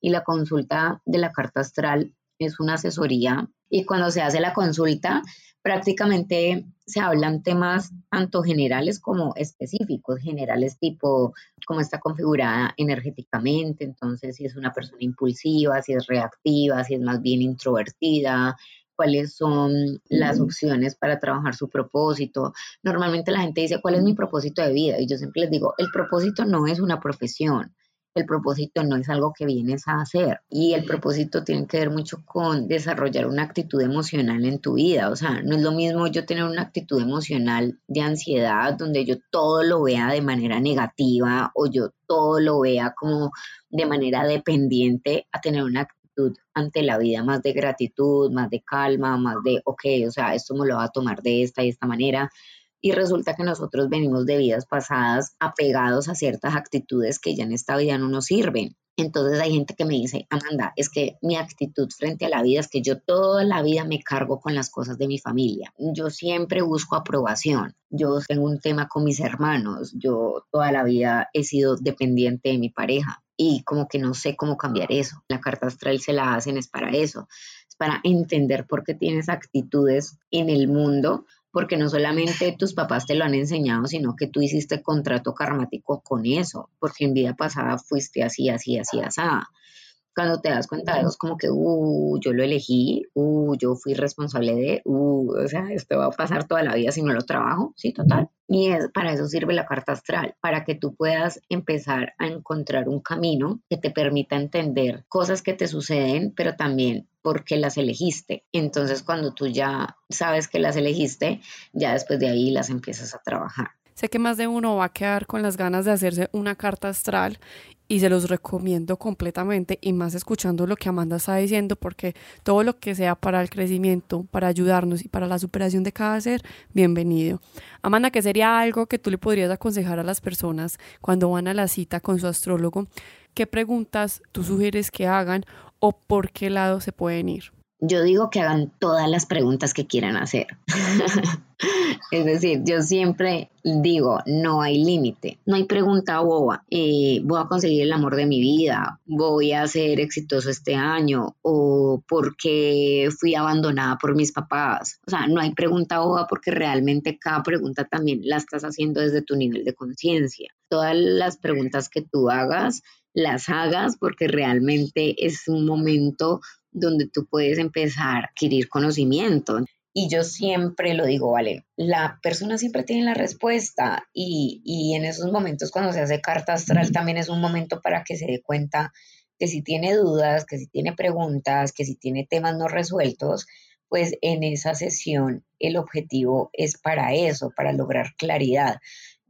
Y 0.00 0.10
la 0.10 0.24
consulta 0.24 1.00
de 1.04 1.18
la 1.18 1.32
carta 1.32 1.60
astral 1.60 2.14
es 2.38 2.58
una 2.58 2.74
asesoría 2.74 3.48
y 3.68 3.84
cuando 3.84 4.10
se 4.10 4.22
hace 4.22 4.40
la 4.40 4.52
consulta 4.52 5.22
prácticamente 5.62 6.64
se 6.86 7.00
hablan 7.00 7.42
temas 7.42 7.92
tanto 8.10 8.42
generales 8.42 8.98
como 8.98 9.32
específicos, 9.36 10.20
generales 10.20 10.78
tipo 10.78 11.34
cómo 11.66 11.80
está 11.80 12.00
configurada 12.00 12.74
energéticamente, 12.76 13.84
entonces 13.84 14.36
si 14.36 14.46
es 14.46 14.56
una 14.56 14.72
persona 14.72 14.98
impulsiva, 15.00 15.82
si 15.82 15.92
es 15.92 16.06
reactiva, 16.06 16.82
si 16.84 16.94
es 16.94 17.00
más 17.00 17.20
bien 17.22 17.42
introvertida, 17.42 18.56
cuáles 18.96 19.34
son 19.34 20.00
las 20.10 20.40
opciones 20.40 20.94
para 20.94 21.18
trabajar 21.18 21.54
su 21.54 21.70
propósito. 21.70 22.52
Normalmente 22.82 23.30
la 23.30 23.40
gente 23.40 23.62
dice, 23.62 23.80
¿cuál 23.80 23.94
es 23.94 24.02
mi 24.02 24.14
propósito 24.14 24.60
de 24.60 24.72
vida? 24.72 25.00
Y 25.00 25.06
yo 25.06 25.16
siempre 25.16 25.42
les 25.42 25.50
digo, 25.50 25.74
el 25.78 25.90
propósito 25.90 26.44
no 26.44 26.66
es 26.66 26.80
una 26.80 27.00
profesión, 27.00 27.74
el 28.14 28.26
propósito 28.26 28.82
no 28.82 28.96
es 28.96 29.08
algo 29.08 29.32
que 29.32 29.46
vienes 29.46 29.86
a 29.86 30.00
hacer 30.00 30.40
y 30.48 30.74
el 30.74 30.84
propósito 30.84 31.44
tiene 31.44 31.66
que 31.66 31.78
ver 31.78 31.90
mucho 31.90 32.22
con 32.24 32.66
desarrollar 32.66 33.26
una 33.26 33.44
actitud 33.44 33.80
emocional 33.80 34.44
en 34.44 34.58
tu 34.58 34.74
vida. 34.74 35.10
O 35.10 35.16
sea, 35.16 35.42
no 35.42 35.56
es 35.56 35.62
lo 35.62 35.72
mismo 35.72 36.06
yo 36.08 36.26
tener 36.26 36.44
una 36.44 36.62
actitud 36.62 37.00
emocional 37.00 37.78
de 37.86 38.00
ansiedad 38.00 38.74
donde 38.74 39.04
yo 39.04 39.16
todo 39.30 39.62
lo 39.62 39.82
vea 39.82 40.08
de 40.08 40.22
manera 40.22 40.60
negativa 40.60 41.52
o 41.54 41.66
yo 41.66 41.90
todo 42.06 42.40
lo 42.40 42.60
vea 42.60 42.94
como 42.96 43.30
de 43.68 43.86
manera 43.86 44.26
dependiente 44.26 45.28
a 45.30 45.40
tener 45.40 45.62
una 45.62 45.82
actitud 45.82 46.00
ante 46.54 46.82
la 46.82 46.98
vida 46.98 47.22
más 47.22 47.42
de 47.42 47.52
gratitud, 47.52 48.30
más 48.32 48.50
de 48.50 48.62
calma, 48.62 49.16
más 49.16 49.36
de, 49.44 49.62
ok, 49.64 49.82
o 50.08 50.10
sea, 50.10 50.34
esto 50.34 50.54
me 50.54 50.66
lo 50.66 50.76
va 50.76 50.84
a 50.84 50.88
tomar 50.88 51.22
de 51.22 51.42
esta 51.42 51.62
y 51.62 51.68
esta 51.68 51.86
manera 51.86 52.30
y 52.80 52.92
resulta 52.92 53.34
que 53.34 53.44
nosotros 53.44 53.88
venimos 53.88 54.26
de 54.26 54.38
vidas 54.38 54.66
pasadas 54.66 55.34
apegados 55.38 56.08
a 56.08 56.14
ciertas 56.14 56.54
actitudes 56.54 57.18
que 57.18 57.34
ya 57.34 57.44
en 57.44 57.52
esta 57.52 57.76
vida 57.76 57.98
no 57.98 58.08
nos 58.08 58.26
sirven. 58.26 58.76
Entonces 58.96 59.40
hay 59.40 59.52
gente 59.52 59.74
que 59.74 59.84
me 59.84 59.94
dice, 59.94 60.26
Amanda, 60.28 60.72
es 60.76 60.90
que 60.90 61.16
mi 61.22 61.36
actitud 61.36 61.88
frente 61.96 62.26
a 62.26 62.28
la 62.28 62.42
vida 62.42 62.60
es 62.60 62.68
que 62.68 62.82
yo 62.82 63.00
toda 63.00 63.44
la 63.44 63.62
vida 63.62 63.84
me 63.84 64.02
cargo 64.02 64.40
con 64.40 64.54
las 64.54 64.68
cosas 64.68 64.98
de 64.98 65.06
mi 65.06 65.18
familia. 65.18 65.72
Yo 65.78 66.10
siempre 66.10 66.60
busco 66.60 66.96
aprobación. 66.96 67.74
Yo 67.88 68.18
tengo 68.26 68.44
un 68.44 68.60
tema 68.60 68.88
con 68.88 69.04
mis 69.04 69.20
hermanos. 69.20 69.94
Yo 69.96 70.44
toda 70.50 70.70
la 70.70 70.84
vida 70.84 71.28
he 71.32 71.44
sido 71.44 71.76
dependiente 71.76 72.50
de 72.50 72.58
mi 72.58 72.68
pareja 72.68 73.22
y 73.36 73.62
como 73.64 73.88
que 73.88 73.98
no 73.98 74.12
sé 74.12 74.36
cómo 74.36 74.58
cambiar 74.58 74.92
eso. 74.92 75.22
La 75.28 75.40
carta 75.40 75.66
astral 75.66 76.00
se 76.00 76.12
la 76.12 76.34
hacen 76.34 76.58
es 76.58 76.68
para 76.68 76.90
eso, 76.90 77.26
es 77.66 77.74
para 77.76 78.00
entender 78.04 78.66
por 78.66 78.84
qué 78.84 78.94
tienes 78.94 79.30
actitudes 79.30 80.18
en 80.30 80.50
el 80.50 80.68
mundo 80.68 81.24
porque 81.52 81.76
no 81.76 81.88
solamente 81.88 82.54
tus 82.58 82.74
papás 82.74 83.06
te 83.06 83.14
lo 83.14 83.24
han 83.24 83.34
enseñado, 83.34 83.86
sino 83.86 84.16
que 84.16 84.26
tú 84.26 84.40
hiciste 84.40 84.82
contrato 84.82 85.34
karmático 85.34 86.00
con 86.00 86.26
eso, 86.26 86.70
porque 86.78 87.04
en 87.04 87.14
vida 87.14 87.34
pasada 87.34 87.78
fuiste 87.78 88.22
así, 88.22 88.48
así, 88.48 88.78
así, 88.78 89.00
así 89.00 89.20
cuando 90.14 90.40
te 90.40 90.50
das 90.50 90.66
cuenta 90.66 91.00
es 91.00 91.16
como 91.16 91.36
que, 91.36 91.48
uh, 91.50 92.18
yo 92.20 92.32
lo 92.32 92.42
elegí, 92.42 93.04
uh, 93.14 93.54
yo 93.56 93.76
fui 93.76 93.94
responsable 93.94 94.54
de, 94.54 94.82
uh, 94.84 95.32
o 95.32 95.48
sea, 95.48 95.72
esto 95.72 95.98
va 95.98 96.06
a 96.06 96.10
pasar 96.10 96.46
toda 96.46 96.62
la 96.62 96.74
vida 96.74 96.92
si 96.92 97.02
no 97.02 97.12
lo 97.12 97.22
trabajo, 97.22 97.72
sí, 97.76 97.92
total. 97.92 98.28
Y 98.48 98.68
es, 98.68 98.88
para 98.92 99.12
eso 99.12 99.26
sirve 99.26 99.54
la 99.54 99.66
carta 99.66 99.92
astral, 99.92 100.34
para 100.40 100.64
que 100.64 100.74
tú 100.74 100.94
puedas 100.94 101.40
empezar 101.48 102.14
a 102.18 102.26
encontrar 102.26 102.88
un 102.88 103.00
camino 103.00 103.60
que 103.70 103.76
te 103.76 103.90
permita 103.90 104.36
entender 104.36 105.04
cosas 105.08 105.42
que 105.42 105.54
te 105.54 105.68
suceden, 105.68 106.32
pero 106.36 106.56
también 106.56 107.08
porque 107.22 107.56
las 107.56 107.76
elegiste. 107.76 108.44
Entonces, 108.52 109.02
cuando 109.02 109.34
tú 109.34 109.46
ya 109.46 109.96
sabes 110.08 110.48
que 110.48 110.58
las 110.58 110.76
elegiste, 110.76 111.40
ya 111.72 111.92
después 111.92 112.18
de 112.18 112.28
ahí 112.28 112.50
las 112.50 112.70
empiezas 112.70 113.14
a 113.14 113.22
trabajar. 113.22 113.79
Sé 114.00 114.08
que 114.08 114.18
más 114.18 114.38
de 114.38 114.46
uno 114.46 114.76
va 114.76 114.86
a 114.86 114.92
quedar 114.94 115.26
con 115.26 115.42
las 115.42 115.58
ganas 115.58 115.84
de 115.84 115.90
hacerse 115.90 116.30
una 116.32 116.54
carta 116.54 116.88
astral 116.88 117.38
y 117.86 118.00
se 118.00 118.08
los 118.08 118.30
recomiendo 118.30 118.96
completamente 118.96 119.78
y 119.82 119.92
más 119.92 120.14
escuchando 120.14 120.66
lo 120.66 120.76
que 120.76 120.88
Amanda 120.88 121.16
está 121.16 121.36
diciendo 121.36 121.76
porque 121.76 122.14
todo 122.42 122.62
lo 122.62 122.78
que 122.78 122.94
sea 122.94 123.14
para 123.14 123.42
el 123.42 123.50
crecimiento, 123.50 124.24
para 124.30 124.48
ayudarnos 124.48 125.04
y 125.04 125.08
para 125.08 125.26
la 125.26 125.38
superación 125.38 125.82
de 125.82 125.92
cada 125.92 126.18
ser, 126.18 126.40
bienvenido. 126.72 127.42
Amanda, 127.82 128.10
¿qué 128.10 128.22
sería 128.22 128.58
algo 128.58 128.86
que 128.86 128.98
tú 128.98 129.10
le 129.10 129.18
podrías 129.18 129.50
aconsejar 129.50 129.98
a 129.98 130.02
las 130.02 130.22
personas 130.22 130.78
cuando 131.02 131.28
van 131.28 131.46
a 131.46 131.52
la 131.52 131.68
cita 131.68 132.00
con 132.00 132.18
su 132.18 132.26
astrólogo? 132.26 132.86
¿Qué 133.34 133.46
preguntas 133.46 134.22
tú 134.32 134.44
sugieres 134.44 134.90
que 134.90 135.08
hagan 135.08 135.44
o 135.78 135.92
por 135.92 136.30
qué 136.30 136.48
lado 136.48 136.80
se 136.80 136.92
pueden 136.92 137.28
ir? 137.28 137.52
Yo 137.80 138.02
digo 138.02 138.30
que 138.30 138.40
hagan 138.40 138.72
todas 138.78 139.08
las 139.08 139.26
preguntas 139.26 139.72
que 139.72 139.86
quieran 139.86 140.16
hacer. 140.16 140.46
es 142.10 142.24
decir, 142.24 142.60
yo 142.64 142.82
siempre 142.82 143.50
digo, 143.62 144.20
no 144.26 144.62
hay 144.62 144.82
límite, 144.82 145.38
no 145.46 145.56
hay 145.56 145.64
pregunta 145.64 146.20
boba. 146.20 146.64
Eh, 146.70 147.20
voy 147.24 147.40
a 147.40 147.46
conseguir 147.46 147.82
el 147.82 147.92
amor 147.92 148.16
de 148.16 148.26
mi 148.26 148.40
vida, 148.40 149.00
voy 149.06 149.52
a 149.52 149.66
ser 149.66 150.00
exitoso 150.00 150.50
este 150.50 150.74
año 150.74 151.36
o 151.42 152.02
porque 152.08 153.08
fui 153.18 153.34
abandonada 153.34 153.96
por 153.96 154.14
mis 154.14 154.32
papás. 154.32 155.00
O 155.06 155.10
sea, 155.10 155.26
no 155.26 155.40
hay 155.40 155.54
pregunta 155.54 156.00
boba 156.00 156.26
porque 156.26 156.50
realmente 156.50 157.18
cada 157.18 157.42
pregunta 157.42 157.84
también 157.84 158.20
la 158.24 158.36
estás 158.36 158.62
haciendo 158.62 159.00
desde 159.00 159.22
tu 159.22 159.36
nivel 159.36 159.64
de 159.64 159.74
conciencia. 159.74 160.52
Todas 160.68 160.96
las 160.96 161.36
preguntas 161.36 161.88
que 161.88 162.02
tú 162.02 162.30
hagas, 162.30 162.82
las 163.12 163.48
hagas 163.48 163.96
porque 163.98 164.28
realmente 164.28 165.26
es 165.26 165.48
un 165.48 165.66
momento 165.66 166.40
donde 166.70 167.08
tú 167.08 167.26
puedes 167.26 167.58
empezar 167.58 168.24
a 168.24 168.28
adquirir 168.28 168.68
conocimiento. 168.68 169.64
Y 169.92 170.08
yo 170.08 170.22
siempre 170.22 170.94
lo 170.94 171.04
digo, 171.04 171.32
vale, 171.32 171.66
la 171.76 172.20
persona 172.22 172.58
siempre 172.58 172.84
tiene 172.84 173.04
la 173.04 173.14
respuesta 173.14 174.08
y, 174.12 174.62
y 174.64 174.94
en 174.94 175.04
esos 175.04 175.32
momentos 175.32 175.72
cuando 175.72 175.92
se 175.92 176.00
hace 176.00 176.20
carta 176.20 176.52
astral 176.52 176.92
también 176.92 177.18
es 177.18 177.28
un 177.28 177.40
momento 177.40 177.80
para 177.80 178.04
que 178.04 178.16
se 178.16 178.26
dé 178.26 178.40
cuenta 178.40 178.92
que 179.40 179.48
si 179.48 179.62
tiene 179.62 179.94
dudas, 179.94 180.44
que 180.44 180.58
si 180.58 180.68
tiene 180.68 180.92
preguntas, 180.92 181.72
que 181.72 181.84
si 181.84 181.96
tiene 181.96 182.26
temas 182.28 182.56
no 182.56 182.68
resueltos, 182.68 183.46
pues 183.88 184.14
en 184.22 184.44
esa 184.44 184.74
sesión 184.74 185.44
el 185.58 185.76
objetivo 185.76 186.50
es 186.52 186.78
para 186.78 187.12
eso, 187.14 187.50
para 187.56 187.72
lograr 187.72 188.14
claridad. 188.16 188.76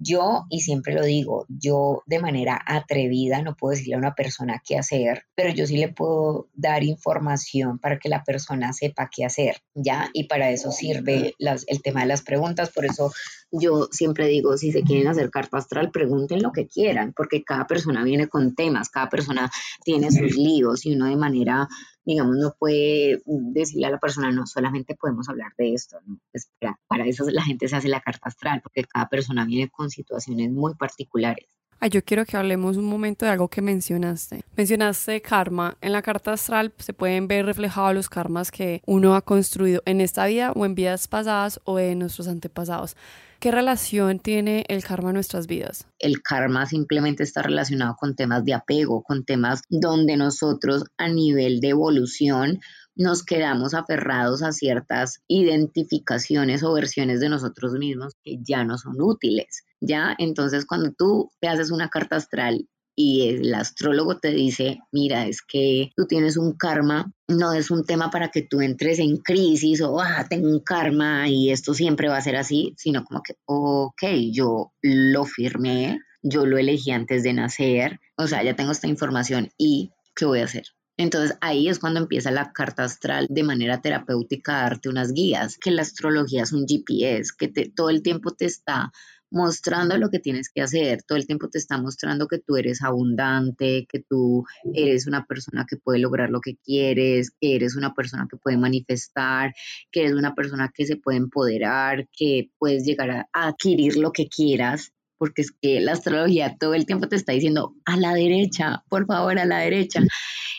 Yo, 0.02 0.46
y 0.48 0.60
siempre 0.60 0.94
lo 0.94 1.04
digo, 1.04 1.44
yo 1.48 2.02
de 2.06 2.20
manera 2.20 2.58
atrevida 2.64 3.42
no 3.42 3.54
puedo 3.54 3.72
decirle 3.72 3.96
a 3.96 3.98
una 3.98 4.14
persona 4.14 4.62
qué 4.66 4.78
hacer, 4.78 5.24
pero 5.34 5.50
yo 5.50 5.66
sí 5.66 5.76
le 5.76 5.88
puedo 5.88 6.48
dar 6.54 6.82
información 6.84 7.78
para 7.78 7.98
que 7.98 8.08
la 8.08 8.24
persona 8.24 8.72
sepa 8.72 9.10
qué 9.14 9.26
hacer, 9.26 9.58
¿ya? 9.74 10.08
Y 10.14 10.24
para 10.24 10.50
eso 10.50 10.72
sirve 10.72 11.34
el 11.38 11.82
tema 11.82 12.00
de 12.00 12.06
las 12.06 12.22
preguntas, 12.22 12.70
por 12.70 12.86
eso 12.86 13.12
yo 13.52 13.88
siempre 13.90 14.28
digo, 14.28 14.56
si 14.56 14.72
se 14.72 14.82
quieren 14.82 15.08
hacer 15.08 15.30
carta 15.30 15.58
astral, 15.58 15.90
pregunten 15.90 16.42
lo 16.42 16.52
que 16.52 16.66
quieran, 16.66 17.12
porque 17.14 17.42
cada 17.42 17.66
persona 17.66 18.04
viene 18.04 18.28
con 18.28 18.54
temas, 18.54 18.90
cada 18.90 19.08
persona 19.08 19.50
tiene 19.84 20.10
sus 20.10 20.36
líos 20.36 20.86
y 20.86 20.94
uno 20.94 21.06
de 21.06 21.16
manera 21.16 21.68
digamos, 22.04 22.36
no 22.36 22.54
puede 22.58 23.22
decirle 23.26 23.86
a 23.86 23.90
la 23.90 23.98
persona, 23.98 24.32
no, 24.32 24.46
solamente 24.46 24.96
podemos 24.96 25.28
hablar 25.28 25.52
de 25.56 25.74
esto, 25.74 25.98
¿no? 26.06 26.18
Pues 26.32 26.50
para, 26.88 27.06
eso 27.06 27.24
la 27.30 27.42
gente 27.42 27.68
se 27.68 27.76
hace 27.76 27.88
la 27.88 28.00
carta 28.00 28.28
astral, 28.28 28.62
porque 28.62 28.84
cada 28.84 29.08
persona 29.08 29.44
viene 29.44 29.70
con 29.70 29.90
situaciones 29.90 30.50
muy 30.50 30.74
particulares. 30.74 31.46
Ay, 31.78 31.88
yo 31.88 32.04
quiero 32.04 32.26
que 32.26 32.36
hablemos 32.36 32.76
un 32.76 32.84
momento 32.84 33.24
de 33.24 33.32
algo 33.32 33.48
que 33.48 33.62
mencionaste. 33.62 34.42
Mencionaste 34.54 35.22
karma. 35.22 35.78
En 35.80 35.92
la 35.92 36.02
carta 36.02 36.32
astral 36.32 36.74
se 36.76 36.92
pueden 36.92 37.26
ver 37.26 37.46
reflejados 37.46 37.94
los 37.94 38.10
karmas 38.10 38.50
que 38.50 38.82
uno 38.86 39.14
ha 39.14 39.22
construido 39.22 39.82
en 39.86 40.02
esta 40.02 40.26
vida 40.26 40.52
o 40.52 40.66
en 40.66 40.74
vidas 40.74 41.08
pasadas 41.08 41.58
o 41.64 41.78
en 41.78 42.00
nuestros 42.00 42.28
antepasados. 42.28 42.96
¿Qué 43.40 43.50
relación 43.50 44.18
tiene 44.18 44.66
el 44.68 44.84
karma 44.84 45.08
en 45.08 45.14
nuestras 45.14 45.46
vidas? 45.46 45.86
El 45.98 46.20
karma 46.20 46.66
simplemente 46.66 47.22
está 47.22 47.40
relacionado 47.40 47.96
con 47.98 48.14
temas 48.14 48.44
de 48.44 48.52
apego, 48.52 49.02
con 49.02 49.24
temas 49.24 49.62
donde 49.70 50.18
nosotros 50.18 50.84
a 50.98 51.08
nivel 51.08 51.60
de 51.60 51.70
evolución 51.70 52.60
nos 52.94 53.24
quedamos 53.24 53.72
aferrados 53.72 54.42
a 54.42 54.52
ciertas 54.52 55.22
identificaciones 55.26 56.62
o 56.62 56.74
versiones 56.74 57.20
de 57.20 57.30
nosotros 57.30 57.72
mismos 57.72 58.12
que 58.22 58.36
ya 58.42 58.62
no 58.62 58.76
son 58.76 59.00
útiles. 59.00 59.64
¿Ya? 59.80 60.14
Entonces, 60.18 60.66
cuando 60.66 60.92
tú 60.92 61.30
te 61.40 61.48
haces 61.48 61.70
una 61.70 61.88
carta 61.88 62.16
astral 62.16 62.68
y 63.02 63.28
el 63.28 63.54
astrólogo 63.54 64.18
te 64.18 64.30
dice, 64.30 64.80
mira, 64.92 65.26
es 65.26 65.40
que 65.40 65.90
tú 65.96 66.06
tienes 66.06 66.36
un 66.36 66.52
karma, 66.52 67.10
no 67.28 67.54
es 67.54 67.70
un 67.70 67.86
tema 67.86 68.10
para 68.10 68.28
que 68.28 68.42
tú 68.42 68.60
entres 68.60 68.98
en 68.98 69.16
crisis 69.16 69.80
o, 69.80 70.02
ah, 70.02 70.26
tengo 70.28 70.48
un 70.48 70.60
karma 70.60 71.26
y 71.26 71.50
esto 71.50 71.72
siempre 71.72 72.08
va 72.08 72.18
a 72.18 72.22
ser 72.22 72.36
así, 72.36 72.74
sino 72.76 73.02
como 73.04 73.22
que, 73.22 73.36
ok, 73.46 74.02
yo 74.30 74.74
lo 74.82 75.24
firmé, 75.24 75.98
yo 76.22 76.44
lo 76.44 76.58
elegí 76.58 76.90
antes 76.90 77.22
de 77.22 77.32
nacer, 77.32 78.00
o 78.18 78.26
sea, 78.26 78.42
ya 78.42 78.54
tengo 78.54 78.72
esta 78.72 78.86
información 78.86 79.50
y, 79.56 79.92
¿qué 80.14 80.26
voy 80.26 80.40
a 80.40 80.44
hacer? 80.44 80.64
Entonces 80.98 81.38
ahí 81.40 81.68
es 81.68 81.78
cuando 81.78 82.00
empieza 82.00 82.30
la 82.30 82.52
carta 82.52 82.84
astral 82.84 83.26
de 83.30 83.42
manera 83.42 83.80
terapéutica 83.80 84.58
a 84.58 84.62
darte 84.64 84.90
unas 84.90 85.14
guías, 85.14 85.56
que 85.56 85.70
la 85.70 85.80
astrología 85.80 86.42
es 86.42 86.52
un 86.52 86.66
GPS, 86.66 87.32
que 87.38 87.48
todo 87.48 87.88
el 87.88 88.02
tiempo 88.02 88.32
te 88.32 88.44
está 88.44 88.92
mostrando 89.30 89.96
lo 89.96 90.10
que 90.10 90.18
tienes 90.18 90.50
que 90.50 90.62
hacer. 90.62 91.02
Todo 91.02 91.18
el 91.18 91.26
tiempo 91.26 91.48
te 91.48 91.58
está 91.58 91.78
mostrando 91.78 92.26
que 92.28 92.38
tú 92.38 92.56
eres 92.56 92.82
abundante, 92.82 93.86
que 93.88 94.00
tú 94.00 94.44
eres 94.74 95.06
una 95.06 95.24
persona 95.26 95.66
que 95.68 95.76
puede 95.76 95.98
lograr 96.00 96.30
lo 96.30 96.40
que 96.40 96.56
quieres, 96.56 97.30
que 97.40 97.56
eres 97.56 97.76
una 97.76 97.94
persona 97.94 98.26
que 98.30 98.36
puede 98.36 98.56
manifestar, 98.56 99.54
que 99.90 100.00
eres 100.00 100.12
una 100.14 100.34
persona 100.34 100.70
que 100.74 100.86
se 100.86 100.96
puede 100.96 101.18
empoderar, 101.18 102.08
que 102.12 102.50
puedes 102.58 102.84
llegar 102.84 103.10
a, 103.10 103.28
adquirir 103.32 103.96
lo 103.96 104.12
que 104.12 104.28
quieras. 104.28 104.92
Porque 105.18 105.42
es 105.42 105.52
que 105.52 105.80
la 105.80 105.92
astrología 105.92 106.56
todo 106.58 106.72
el 106.72 106.86
tiempo 106.86 107.06
te 107.06 107.16
está 107.16 107.32
diciendo 107.32 107.74
a 107.84 107.98
la 107.98 108.14
derecha, 108.14 108.84
por 108.88 109.06
favor, 109.06 109.38
a 109.38 109.44
la 109.44 109.58
derecha. 109.58 110.00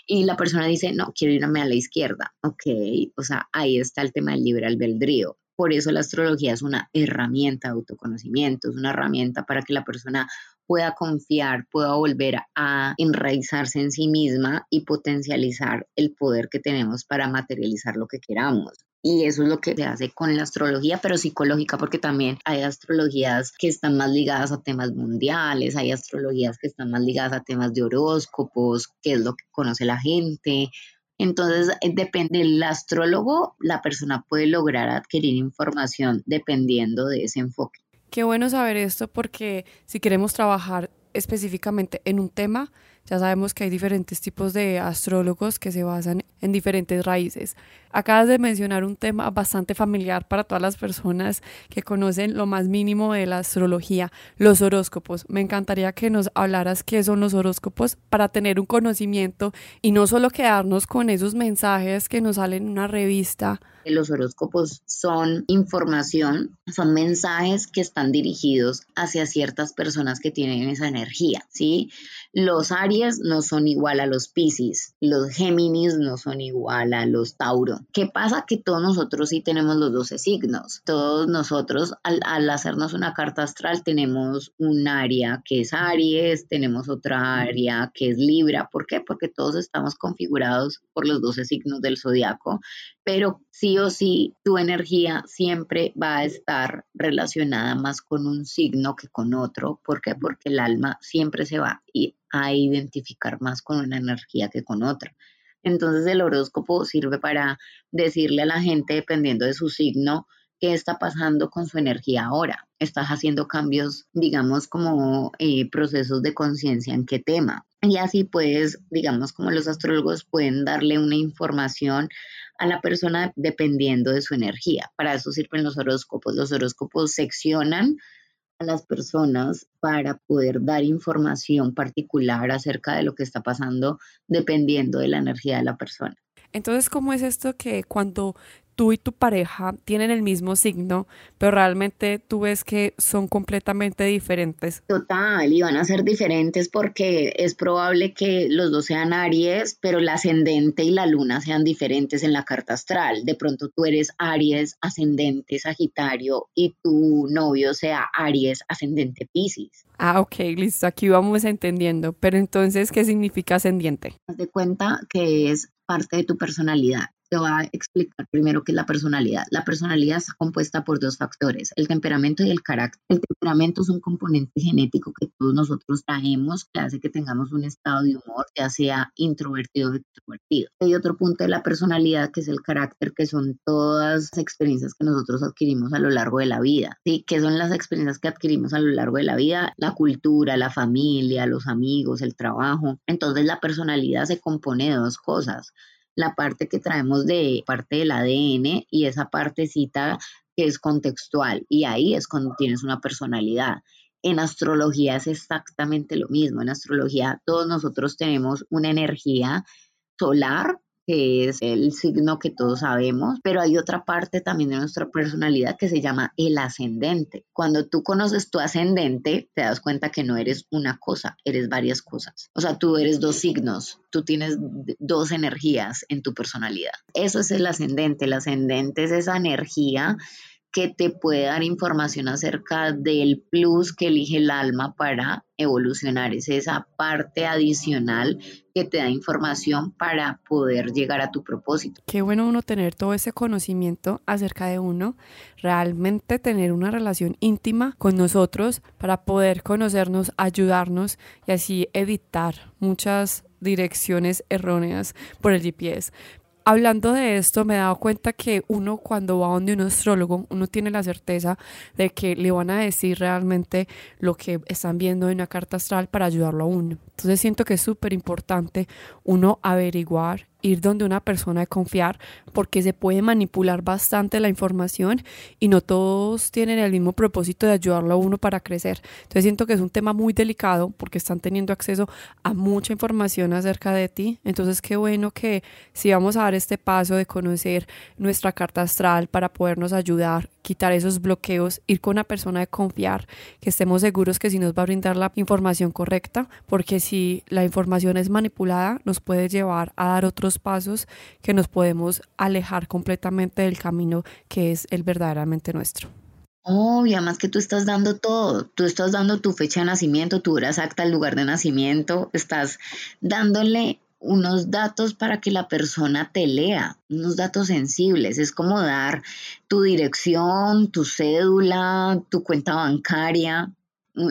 Y 0.05 0.25
la 0.25 0.37
persona 0.37 0.67
dice, 0.67 0.93
no, 0.93 1.13
quiero 1.17 1.33
irme 1.33 1.61
a 1.61 1.65
la 1.65 1.73
izquierda. 1.73 2.35
Ok, 2.43 2.63
o 3.15 3.23
sea, 3.23 3.47
ahí 3.53 3.79
está 3.79 4.03
el 4.03 4.13
tema 4.13 4.33
del 4.33 4.43
libre 4.43 4.67
albedrío 4.67 5.37
por 5.55 5.73
eso 5.73 5.91
la 5.91 5.99
astrología 6.01 6.53
es 6.53 6.61
una 6.61 6.89
herramienta 6.93 7.69
de 7.69 7.73
autoconocimiento, 7.73 8.69
es 8.69 8.75
una 8.75 8.91
herramienta 8.91 9.43
para 9.43 9.61
que 9.61 9.73
la 9.73 9.83
persona 9.83 10.27
pueda 10.65 10.93
confiar, 10.93 11.67
pueda 11.69 11.95
volver 11.95 12.37
a 12.55 12.93
enraizarse 12.97 13.81
en 13.81 13.91
sí 13.91 14.07
misma 14.07 14.67
y 14.69 14.85
potencializar 14.85 15.85
el 15.95 16.13
poder 16.13 16.47
que 16.49 16.59
tenemos 16.59 17.03
para 17.03 17.27
materializar 17.27 17.97
lo 17.97 18.07
que 18.07 18.19
queramos. 18.19 18.85
Y 19.03 19.25
eso 19.25 19.43
es 19.43 19.49
lo 19.49 19.59
que 19.59 19.75
se 19.75 19.83
hace 19.83 20.11
con 20.11 20.35
la 20.37 20.43
astrología, 20.43 20.99
pero 21.01 21.17
psicológica, 21.17 21.77
porque 21.77 21.97
también 21.97 22.37
hay 22.45 22.61
astrologías 22.61 23.51
que 23.51 23.67
están 23.67 23.97
más 23.97 24.11
ligadas 24.11 24.51
a 24.51 24.61
temas 24.61 24.91
mundiales, 24.93 25.75
hay 25.75 25.91
astrologías 25.91 26.57
que 26.59 26.67
están 26.67 26.91
más 26.91 27.01
ligadas 27.01 27.33
a 27.33 27.43
temas 27.43 27.73
de 27.73 27.81
horóscopos, 27.81 28.89
que 29.01 29.13
es 29.13 29.19
lo 29.19 29.33
que 29.33 29.45
conoce 29.51 29.85
la 29.85 29.99
gente, 29.99 30.69
entonces, 31.23 31.75
eh, 31.81 31.91
depende 31.93 32.39
del 32.39 32.61
astrólogo, 32.63 33.55
la 33.59 33.81
persona 33.81 34.25
puede 34.27 34.47
lograr 34.47 34.89
adquirir 34.89 35.35
información 35.35 36.23
dependiendo 36.25 37.07
de 37.07 37.23
ese 37.25 37.39
enfoque. 37.39 37.79
Qué 38.09 38.23
bueno 38.23 38.49
saber 38.49 38.75
esto 38.77 39.07
porque 39.07 39.65
si 39.85 39.99
queremos 39.99 40.33
trabajar 40.33 40.89
específicamente 41.13 42.01
en 42.05 42.19
un 42.19 42.29
tema, 42.29 42.71
ya 43.05 43.19
sabemos 43.19 43.53
que 43.53 43.63
hay 43.63 43.69
diferentes 43.69 44.19
tipos 44.19 44.53
de 44.53 44.79
astrólogos 44.79 45.59
que 45.59 45.71
se 45.71 45.83
basan 45.83 46.23
en 46.41 46.51
diferentes 46.51 47.05
raíces. 47.05 47.55
Acabas 47.91 48.27
de 48.27 48.37
mencionar 48.37 48.83
un 48.83 48.95
tema 48.95 49.29
bastante 49.31 49.73
familiar 49.73 50.27
para 50.27 50.43
todas 50.43 50.61
las 50.61 50.77
personas 50.77 51.41
que 51.69 51.81
conocen 51.81 52.35
lo 52.35 52.45
más 52.45 52.67
mínimo 52.67 53.13
de 53.13 53.25
la 53.25 53.39
astrología, 53.39 54.11
los 54.37 54.61
horóscopos. 54.61 55.25
Me 55.27 55.41
encantaría 55.41 55.93
que 55.93 56.09
nos 56.09 56.29
hablaras 56.35 56.83
qué 56.83 57.03
son 57.03 57.19
los 57.19 57.33
horóscopos 57.33 57.97
para 58.09 58.29
tener 58.29 58.59
un 58.59 58.65
conocimiento 58.65 59.53
y 59.81 59.91
no 59.91 60.05
solo 60.05 60.29
quedarnos 60.29 60.85
con 60.85 61.09
esos 61.09 61.33
mensajes 61.33 62.07
que 62.07 62.21
nos 62.21 62.35
salen 62.35 62.63
en 62.63 62.69
una 62.69 62.87
revista. 62.87 63.59
Los 63.83 64.11
horóscopos 64.11 64.83
son 64.85 65.43
información, 65.47 66.55
son 66.71 66.93
mensajes 66.93 67.65
que 67.65 67.81
están 67.81 68.11
dirigidos 68.11 68.83
hacia 68.95 69.25
ciertas 69.25 69.73
personas 69.73 70.19
que 70.19 70.29
tienen 70.29 70.69
esa 70.69 70.87
energía, 70.87 71.47
¿sí? 71.49 71.89
Los 72.31 72.71
Aries 72.71 72.91
Aries 72.91 73.19
no 73.19 73.41
son 73.41 73.67
igual 73.67 73.99
a 73.99 74.05
los 74.05 74.27
Pisces, 74.27 74.95
los 74.99 75.29
Géminis 75.29 75.97
no 75.97 76.17
son 76.17 76.41
igual 76.41 76.93
a 76.93 77.05
los 77.05 77.35
Tauro. 77.35 77.80
¿Qué 77.93 78.07
pasa? 78.07 78.45
Que 78.47 78.57
todos 78.57 78.81
nosotros 78.81 79.29
sí 79.29 79.41
tenemos 79.41 79.75
los 79.75 79.91
12 79.93 80.17
signos. 80.17 80.81
Todos 80.85 81.27
nosotros 81.27 81.93
al, 82.03 82.49
hacernos 82.49 82.93
una 82.93 83.13
carta 83.13 83.43
astral 83.43 83.83
tenemos 83.83 84.53
un 84.57 84.87
área 84.87 85.41
que 85.45 85.61
es 85.61 85.73
Aries, 85.73 86.47
tenemos 86.47 86.89
otra 86.89 87.39
área 87.39 87.91
que 87.93 88.09
es 88.09 88.17
Libra. 88.17 88.69
¿Por 88.71 88.85
qué? 88.87 89.01
Porque 89.01 89.27
todos 89.27 89.55
estamos 89.55 89.95
configurados 89.95 90.81
por 90.93 91.07
los 91.07 91.21
12 91.21 91.45
signos 91.45 91.81
del 91.81 91.97
zodiaco, 91.97 92.59
pero 93.03 93.41
sí 93.49 93.77
o 93.77 93.89
sí 93.89 94.35
tu 94.43 94.57
energía 94.57 95.23
siempre 95.25 95.93
va 96.01 96.17
a 96.17 96.25
estar 96.25 96.85
relacionada 96.93 97.75
más 97.75 98.01
con 98.01 98.27
un 98.27 98.45
signo 98.45 98.95
que 98.95 99.07
con 99.07 99.33
otro. 99.33 99.79
¿Por 99.83 100.01
qué? 100.01 100.15
Porque 100.15 100.49
el 100.49 100.59
alma 100.59 100.97
siempre 101.01 101.45
se 101.45 101.59
va 101.59 101.83
a 102.31 102.53
identificar 102.53 103.41
más 103.41 103.61
con 103.61 103.79
una 103.79 103.97
energía 103.97 104.49
que 104.49 104.63
con 104.63 104.83
otra. 104.83 105.15
Entonces 105.63 106.05
el 106.07 106.21
horóscopo 106.21 106.85
sirve 106.85 107.19
para 107.19 107.57
decirle 107.91 108.43
a 108.43 108.47
la 108.47 108.61
gente, 108.61 108.95
dependiendo 108.95 109.45
de 109.45 109.53
su 109.53 109.69
signo, 109.69 110.27
qué 110.59 110.73
está 110.73 110.99
pasando 110.99 111.49
con 111.49 111.67
su 111.67 111.79
energía 111.79 112.25
ahora. 112.25 112.67
Estás 112.79 113.07
haciendo 113.07 113.47
cambios, 113.47 114.05
digamos, 114.13 114.67
como 114.67 115.31
eh, 115.39 115.69
procesos 115.69 116.21
de 116.21 116.33
conciencia 116.33 116.93
en 116.93 117.05
qué 117.05 117.19
tema. 117.19 117.65
Y 117.81 117.97
así 117.97 118.23
puedes, 118.23 118.79
digamos, 118.91 119.33
como 119.33 119.49
los 119.49 119.67
astrólogos 119.67 120.23
pueden 120.23 120.63
darle 120.63 120.99
una 120.99 121.15
información 121.15 122.09
a 122.59 122.67
la 122.67 122.79
persona 122.79 123.33
dependiendo 123.35 124.11
de 124.11 124.21
su 124.21 124.35
energía. 124.35 124.91
Para 124.95 125.15
eso 125.15 125.31
sirven 125.31 125.63
los 125.63 125.79
horóscopos. 125.79 126.35
Los 126.35 126.51
horóscopos 126.51 127.13
seccionan 127.13 127.97
a 128.61 128.65
las 128.65 128.85
personas 128.85 129.67
para 129.79 130.17
poder 130.27 130.63
dar 130.63 130.83
información 130.83 131.73
particular 131.73 132.51
acerca 132.51 132.95
de 132.95 133.03
lo 133.03 133.15
que 133.15 133.23
está 133.23 133.41
pasando 133.41 133.99
dependiendo 134.27 134.99
de 134.99 135.09
la 135.09 135.17
energía 135.17 135.57
de 135.57 135.63
la 135.63 135.77
persona. 135.77 136.15
Entonces, 136.53 136.89
¿cómo 136.89 137.13
es 137.13 137.21
esto 137.21 137.55
que 137.55 137.83
cuando 137.83 138.35
tú 138.81 138.91
y 138.91 138.97
tu 138.97 139.11
pareja 139.11 139.75
tienen 139.85 140.09
el 140.09 140.23
mismo 140.23 140.55
signo, 140.55 141.05
pero 141.37 141.51
realmente 141.51 142.17
tú 142.17 142.39
ves 142.39 142.63
que 142.63 142.95
son 142.97 143.27
completamente 143.27 144.05
diferentes. 144.05 144.81
Total, 144.87 145.53
y 145.53 145.61
van 145.61 145.77
a 145.77 145.85
ser 145.85 146.03
diferentes 146.03 146.67
porque 146.67 147.31
es 147.37 147.53
probable 147.53 148.15
que 148.15 148.47
los 148.49 148.71
dos 148.71 148.85
sean 148.85 149.13
Aries, 149.13 149.77
pero 149.79 149.99
el 149.99 150.09
ascendente 150.09 150.83
y 150.83 150.89
la 150.89 151.05
luna 151.05 151.41
sean 151.41 151.63
diferentes 151.63 152.23
en 152.23 152.33
la 152.33 152.43
carta 152.43 152.73
astral. 152.73 153.23
De 153.23 153.35
pronto 153.35 153.69
tú 153.69 153.85
eres 153.85 154.13
Aries, 154.17 154.79
ascendente 154.81 155.59
Sagitario, 155.59 156.47
y 156.55 156.73
tu 156.81 157.27
novio 157.29 157.75
sea 157.75 158.09
Aries, 158.15 158.63
ascendente 158.67 159.29
Pisces. 159.31 159.85
Ah, 159.99 160.21
ok, 160.21 160.39
listo, 160.57 160.87
aquí 160.87 161.07
vamos 161.07 161.43
entendiendo. 161.43 162.13
Pero 162.13 162.39
entonces, 162.39 162.91
¿qué 162.91 163.05
significa 163.05 163.57
ascendiente? 163.57 164.15
Haz 164.25 164.37
de 164.37 164.47
cuenta 164.47 165.01
que 165.07 165.51
es 165.51 165.69
parte 165.85 166.17
de 166.17 166.23
tu 166.23 166.35
personalidad 166.35 167.11
te 167.31 167.37
voy 167.37 167.49
a 167.49 167.69
explicar 167.71 168.27
primero 168.29 168.63
qué 168.63 168.73
es 168.73 168.75
la 168.75 168.85
personalidad. 168.85 169.45
La 169.51 169.63
personalidad 169.63 170.17
está 170.17 170.33
compuesta 170.37 170.83
por 170.83 170.99
dos 170.99 171.17
factores, 171.17 171.71
el 171.77 171.87
temperamento 171.87 172.43
y 172.43 172.51
el 172.51 172.61
carácter. 172.61 173.01
El 173.07 173.21
temperamento 173.21 173.83
es 173.83 173.89
un 173.89 174.01
componente 174.01 174.59
genético 174.59 175.13
que 175.17 175.31
todos 175.39 175.53
nosotros 175.53 176.03
traemos 176.05 176.65
que 176.65 176.81
hace 176.81 176.99
que 176.99 177.09
tengamos 177.09 177.53
un 177.53 177.63
estado 177.63 178.03
de 178.03 178.17
humor, 178.17 178.47
ya 178.53 178.69
sea 178.69 179.13
introvertido 179.15 179.91
o 179.91 179.95
extrovertido. 179.95 180.69
Hay 180.81 180.93
otro 180.93 181.15
punto 181.15 181.45
de 181.45 181.49
la 181.49 181.63
personalidad 181.63 182.31
que 182.31 182.41
es 182.41 182.49
el 182.49 182.59
carácter, 182.61 183.13
que 183.13 183.25
son 183.25 183.57
todas 183.65 184.29
las 184.31 184.37
experiencias 184.37 184.93
que 184.93 185.05
nosotros 185.05 185.41
adquirimos 185.41 185.93
a 185.93 185.99
lo 185.99 186.09
largo 186.09 186.39
de 186.39 186.47
la 186.47 186.59
vida. 186.59 186.99
¿sí? 187.05 187.23
¿Qué 187.25 187.39
son 187.39 187.57
las 187.57 187.71
experiencias 187.71 188.19
que 188.19 188.27
adquirimos 188.27 188.73
a 188.73 188.79
lo 188.79 188.91
largo 188.91 189.15
de 189.15 189.23
la 189.23 189.37
vida? 189.37 189.73
La 189.77 189.93
cultura, 189.93 190.57
la 190.57 190.69
familia, 190.69 191.45
los 191.45 191.67
amigos, 191.67 192.21
el 192.21 192.35
trabajo. 192.35 192.99
Entonces 193.07 193.45
la 193.45 193.61
personalidad 193.61 194.25
se 194.25 194.41
compone 194.41 194.89
de 194.89 194.97
dos 194.97 195.17
cosas 195.17 195.71
la 196.15 196.35
parte 196.35 196.67
que 196.67 196.79
traemos 196.79 197.25
de 197.25 197.63
parte 197.65 197.97
del 197.97 198.11
ADN 198.11 198.85
y 198.89 199.05
esa 199.05 199.29
partecita 199.29 200.19
que 200.55 200.65
es 200.65 200.79
contextual 200.79 201.65
y 201.69 201.85
ahí 201.85 202.15
es 202.15 202.27
cuando 202.27 202.55
tienes 202.57 202.83
una 202.83 202.99
personalidad. 202.99 203.83
En 204.23 204.39
astrología 204.39 205.15
es 205.15 205.27
exactamente 205.27 206.15
lo 206.15 206.27
mismo. 206.29 206.61
En 206.61 206.69
astrología 206.69 207.41
todos 207.45 207.67
nosotros 207.67 208.17
tenemos 208.17 208.65
una 208.69 208.89
energía 208.89 209.63
solar 210.19 210.79
que 211.05 211.49
es 211.49 211.57
el 211.61 211.91
signo 211.91 212.39
que 212.39 212.49
todos 212.49 212.81
sabemos, 212.81 213.39
pero 213.43 213.61
hay 213.61 213.77
otra 213.77 214.05
parte 214.05 214.41
también 214.41 214.69
de 214.69 214.77
nuestra 214.77 215.09
personalidad 215.09 215.77
que 215.77 215.89
se 215.89 216.01
llama 216.01 216.33
el 216.37 216.57
ascendente. 216.57 217.45
Cuando 217.53 217.87
tú 217.87 218.03
conoces 218.03 218.49
tu 218.49 218.59
ascendente, 218.59 219.49
te 219.53 219.61
das 219.61 219.79
cuenta 219.79 220.09
que 220.09 220.23
no 220.23 220.37
eres 220.37 220.67
una 220.69 220.97
cosa, 220.97 221.37
eres 221.43 221.69
varias 221.69 222.01
cosas. 222.01 222.49
O 222.53 222.61
sea, 222.61 222.77
tú 222.77 222.97
eres 222.97 223.19
dos 223.19 223.37
signos, 223.37 223.99
tú 224.09 224.23
tienes 224.23 224.57
dos 224.99 225.31
energías 225.31 226.05
en 226.09 226.21
tu 226.21 226.33
personalidad. 226.33 226.93
Eso 227.13 227.39
es 227.39 227.51
el 227.51 227.65
ascendente. 227.65 228.25
El 228.25 228.33
ascendente 228.33 229.03
es 229.03 229.11
esa 229.11 229.37
energía 229.37 230.17
que 230.71 230.87
te 230.87 231.09
puede 231.09 231.43
dar 231.43 231.63
información 231.63 232.27
acerca 232.27 232.93
del 232.93 233.43
plus 233.49 233.93
que 233.93 234.07
elige 234.07 234.37
el 234.37 234.49
alma 234.49 234.95
para 234.95 235.45
evolucionar. 235.57 236.33
Es 236.33 236.47
esa 236.49 236.87
parte 236.97 237.45
adicional 237.45 238.39
que 238.73 238.85
te 238.85 238.97
da 238.97 239.09
información 239.09 239.91
para 239.91 240.39
poder 240.47 240.93
llegar 240.93 241.19
a 241.21 241.31
tu 241.31 241.43
propósito. 241.43 242.01
Qué 242.07 242.21
bueno 242.21 242.47
uno 242.47 242.61
tener 242.61 242.95
todo 242.95 243.13
ese 243.13 243.33
conocimiento 243.33 244.21
acerca 244.25 244.67
de 244.67 244.79
uno, 244.79 245.17
realmente 245.57 246.39
tener 246.39 246.71
una 246.71 246.89
relación 246.89 247.35
íntima 247.41 247.95
con 247.97 248.15
nosotros 248.15 248.81
para 248.97 249.25
poder 249.25 249.63
conocernos, 249.63 250.31
ayudarnos 250.37 251.19
y 251.45 251.51
así 251.51 251.89
evitar 251.93 252.71
muchas 252.79 253.43
direcciones 253.59 254.43
erróneas 254.49 255.15
por 255.39 255.53
el 255.53 255.61
GPS. 255.61 256.11
Hablando 256.63 257.13
de 257.13 257.37
esto, 257.37 257.65
me 257.65 257.73
he 257.73 257.77
dado 257.77 257.95
cuenta 257.95 258.33
que 258.33 258.63
uno 258.67 258.97
cuando 258.97 259.39
va 259.39 259.47
donde 259.47 259.73
un 259.73 259.81
astrólogo, 259.81 260.45
uno 260.49 260.67
tiene 260.67 260.91
la 260.91 261.01
certeza 261.01 261.57
de 261.97 262.11
que 262.11 262.35
le 262.35 262.51
van 262.51 262.69
a 262.69 262.81
decir 262.81 263.17
realmente 263.17 263.87
lo 264.19 264.35
que 264.35 264.59
están 264.67 264.99
viendo 264.99 265.27
en 265.29 265.37
una 265.37 265.47
carta 265.47 265.77
astral 265.77 266.07
para 266.07 266.27
ayudarlo 266.27 266.65
a 266.65 266.67
uno. 266.67 266.97
Entonces 267.09 267.39
siento 267.39 267.65
que 267.65 267.73
es 267.73 267.81
súper 267.81 268.13
importante 268.13 268.87
uno 269.23 269.57
averiguar 269.63 270.50
ir 270.61 270.81
donde 270.81 271.05
una 271.05 271.19
persona 271.19 271.61
de 271.61 271.67
confiar 271.67 272.19
porque 272.53 272.81
se 272.81 272.93
puede 272.93 273.21
manipular 273.21 273.81
bastante 273.81 274.39
la 274.39 274.49
información 274.49 275.23
y 275.59 275.67
no 275.67 275.81
todos 275.81 276.51
tienen 276.51 276.79
el 276.79 276.91
mismo 276.91 277.13
propósito 277.13 277.65
de 277.65 277.73
ayudarlo 277.73 278.13
a 278.13 278.17
uno 278.17 278.37
para 278.37 278.59
crecer. 278.59 279.01
Entonces 279.23 279.43
siento 279.43 279.65
que 279.65 279.73
es 279.73 279.81
un 279.81 279.89
tema 279.89 280.13
muy 280.13 280.33
delicado 280.33 280.89
porque 280.89 281.17
están 281.17 281.39
teniendo 281.39 281.73
acceso 281.73 282.07
a 282.43 282.53
mucha 282.53 282.93
información 282.93 283.53
acerca 283.53 283.93
de 283.93 284.09
ti. 284.09 284.39
Entonces 284.43 284.81
qué 284.81 284.95
bueno 284.95 285.31
que 285.31 285.63
si 285.93 286.11
vamos 286.11 286.37
a 286.37 286.43
dar 286.43 286.53
este 286.53 286.77
paso 286.77 287.15
de 287.15 287.25
conocer 287.25 287.87
nuestra 288.17 288.51
carta 288.51 288.81
astral 288.81 289.27
para 289.27 289.49
podernos 289.49 289.93
ayudar, 289.93 290.49
quitar 290.61 290.91
esos 290.91 291.21
bloqueos, 291.21 291.81
ir 291.87 292.01
con 292.01 292.11
una 292.11 292.23
persona 292.23 292.61
de 292.61 292.67
confiar, 292.67 293.27
que 293.59 293.69
estemos 293.69 294.01
seguros 294.01 294.39
que 294.39 294.49
si 294.49 294.59
nos 294.59 294.73
va 294.73 294.83
a 294.83 294.85
brindar 294.85 295.17
la 295.17 295.31
información 295.35 295.91
correcta, 295.91 296.49
porque 296.67 296.99
si 296.99 297.43
la 297.47 297.63
información 297.63 298.17
es 298.17 298.29
manipulada 298.29 299.01
nos 299.03 299.19
puede 299.19 299.49
llevar 299.49 299.93
a 299.95 300.07
dar 300.07 300.25
otros 300.25 300.59
pasos 300.59 301.07
que 301.41 301.53
nos 301.53 301.67
podemos 301.67 302.21
alejar 302.37 302.87
completamente 302.87 303.61
del 303.63 303.77
camino 303.77 304.23
que 304.47 304.71
es 304.71 304.87
el 304.91 305.03
verdaderamente 305.03 305.73
nuestro. 305.73 306.09
Oh, 306.63 307.05
y 307.07 307.15
además 307.15 307.39
que 307.39 307.49
tú 307.49 307.57
estás 307.57 307.85
dando 307.85 308.17
todo, 308.17 308.65
tú 308.65 308.83
estás 308.83 309.11
dando 309.11 309.41
tu 309.41 309.51
fecha 309.51 309.79
de 309.79 309.87
nacimiento, 309.87 310.41
tu 310.41 310.53
hora 310.53 310.69
exacta, 310.69 311.01
el 311.03 311.11
lugar 311.11 311.35
de 311.35 311.45
nacimiento, 311.45 312.29
estás 312.33 312.77
dándole 313.19 313.99
unos 314.21 314.69
datos 314.71 315.13
para 315.13 315.41
que 315.41 315.51
la 315.51 315.67
persona 315.67 316.31
te 316.31 316.47
lea, 316.47 316.97
unos 317.09 317.35
datos 317.35 317.67
sensibles. 317.67 318.37
Es 318.37 318.51
como 318.51 318.79
dar 318.79 319.23
tu 319.67 319.81
dirección, 319.81 320.91
tu 320.91 321.03
cédula, 321.03 322.21
tu 322.29 322.43
cuenta 322.43 322.75
bancaria, 322.75 323.73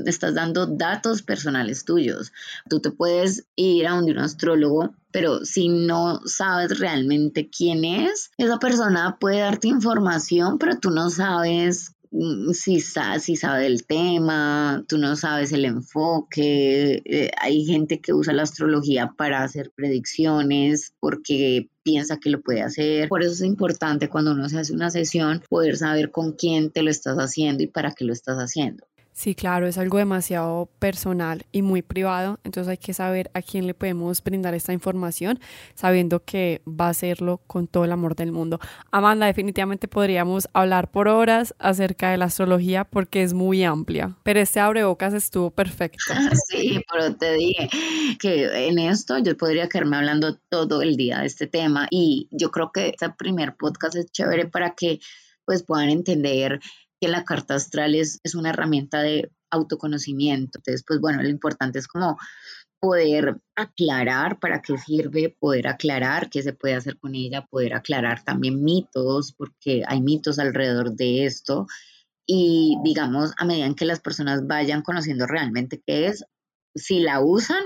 estás 0.07 0.35
dando 0.35 0.67
datos 0.67 1.23
personales 1.23 1.85
tuyos. 1.85 2.33
Tú 2.69 2.81
te 2.81 2.91
puedes 2.91 3.47
ir 3.57 3.87
a 3.87 3.93
donde 3.93 4.13
un 4.13 4.19
astrólogo, 4.19 4.95
pero 5.11 5.45
si 5.45 5.69
no 5.69 6.21
sabes 6.27 6.79
realmente 6.79 7.49
quién 7.51 7.85
es, 7.85 8.31
esa 8.39 8.59
persona 8.59 9.19
puede 9.19 9.41
darte 9.41 9.69
información, 9.69 10.59
pero 10.59 10.79
tú 10.79 10.91
no 10.91 11.11
sabes 11.11 11.95
mm, 12.00 12.00
si, 12.53 12.81
si 12.81 13.37
sabe 13.37 13.63
del 13.63 13.87
tema, 13.87 14.85
tú 14.89 14.99
no 14.99 15.17
sabes 15.17 15.53
el 15.53 15.65
enfoque. 15.65 17.03
Eh, 17.05 17.31
hay 17.41 17.65
gente 17.65 18.01
que 18.01 18.13
usa 18.13 18.33
la 18.33 18.43
astrología 18.43 19.15
para 19.17 19.43
hacer 19.43 19.71
predicciones 19.75 20.93
porque 20.99 21.69
piensa 21.83 22.19
que 22.19 22.31
lo 22.31 22.41
puede 22.41 22.63
hacer. 22.63 23.09
Por 23.09 23.23
eso 23.23 23.33
es 23.33 23.43
importante 23.43 24.09
cuando 24.09 24.33
uno 24.33 24.49
se 24.49 24.59
hace 24.59 24.73
una 24.73 24.91
sesión 24.91 25.43
poder 25.49 25.77
saber 25.77 26.11
con 26.11 26.33
quién 26.33 26.71
te 26.71 26.83
lo 26.83 26.91
estás 26.91 27.17
haciendo 27.19 27.63
y 27.63 27.69
para 27.69 27.93
qué 27.93 28.05
lo 28.05 28.13
estás 28.13 28.39
haciendo. 28.39 28.85
Sí, 29.21 29.35
claro, 29.35 29.67
es 29.67 29.77
algo 29.77 29.99
demasiado 29.99 30.71
personal 30.79 31.45
y 31.53 31.61
muy 31.61 31.83
privado, 31.83 32.41
entonces 32.43 32.71
hay 32.71 32.79
que 32.79 32.95
saber 32.95 33.31
a 33.35 33.43
quién 33.43 33.67
le 33.67 33.75
podemos 33.75 34.25
brindar 34.25 34.55
esta 34.55 34.73
información, 34.73 35.39
sabiendo 35.75 36.25
que 36.25 36.63
va 36.67 36.87
a 36.87 36.89
hacerlo 36.89 37.43
con 37.47 37.67
todo 37.67 37.85
el 37.85 37.93
amor 37.93 38.17
del 38.17 38.33
mundo. 38.33 38.61
Amanda, 38.91 39.27
definitivamente 39.27 39.89
podríamos 39.89 40.49
hablar 40.55 40.91
por 40.91 41.07
horas 41.07 41.55
acerca 41.59 42.11
de 42.11 42.17
la 42.17 42.25
astrología 42.25 42.85
porque 42.85 43.23
es 43.23 43.35
muy 43.35 43.63
amplia, 43.63 44.17
pero 44.23 44.41
este 44.41 44.59
abrebocas 44.59 45.13
estuvo 45.13 45.51
perfecto. 45.51 45.99
Sí, 46.49 46.83
pero 46.91 47.15
te 47.15 47.35
dije 47.35 47.69
que 48.19 48.69
en 48.69 48.79
esto 48.79 49.19
yo 49.19 49.37
podría 49.37 49.69
quedarme 49.69 49.99
hablando 49.99 50.39
todo 50.49 50.81
el 50.81 50.97
día 50.97 51.19
de 51.19 51.27
este 51.27 51.47
tema 51.47 51.89
y 51.91 52.27
yo 52.31 52.51
creo 52.51 52.73
que 52.73 52.89
este 52.89 53.11
primer 53.11 53.55
podcast 53.57 53.97
es 53.97 54.11
chévere 54.11 54.47
para 54.47 54.75
que 54.75 54.99
pues 55.45 55.63
puedan 55.63 55.91
entender 55.91 56.59
que 57.01 57.09
la 57.09 57.25
carta 57.25 57.55
astral 57.55 57.95
es, 57.95 58.21
es 58.25 58.35
una 58.35 58.51
herramienta 58.51 59.01
de 59.01 59.31
autoconocimiento. 59.51 60.59
Entonces, 60.59 60.85
pues 60.87 61.01
bueno, 61.01 61.23
lo 61.23 61.29
importante 61.29 61.79
es 61.79 61.89
como 61.89 62.19
poder 62.81 63.41
aclarar 63.57 64.39
para 64.41 64.63
qué 64.63 64.79
sirve, 64.79 65.37
poder 65.39 65.69
aclarar 65.69 66.31
qué 66.31 66.43
se 66.43 66.55
puede 66.55 66.75
hacer 66.75 66.99
con 66.99 67.15
ella, 67.15 67.47
poder 67.47 67.75
aclarar 67.75 68.25
también 68.25 68.65
mitos, 68.65 69.33
porque 69.33 69.83
hay 69.87 70.01
mitos 70.01 70.39
alrededor 70.39 70.95
de 70.95 71.27
esto. 71.27 71.67
Y 72.27 72.79
digamos, 72.85 73.33
a 73.39 73.45
medida 73.45 73.75
que 73.75 73.85
las 73.85 74.01
personas 74.01 74.47
vayan 74.47 74.83
conociendo 74.83 75.27
realmente 75.27 75.83
qué 75.87 76.07
es, 76.07 76.25
si 76.75 77.01
la 77.01 77.21
usan, 77.21 77.65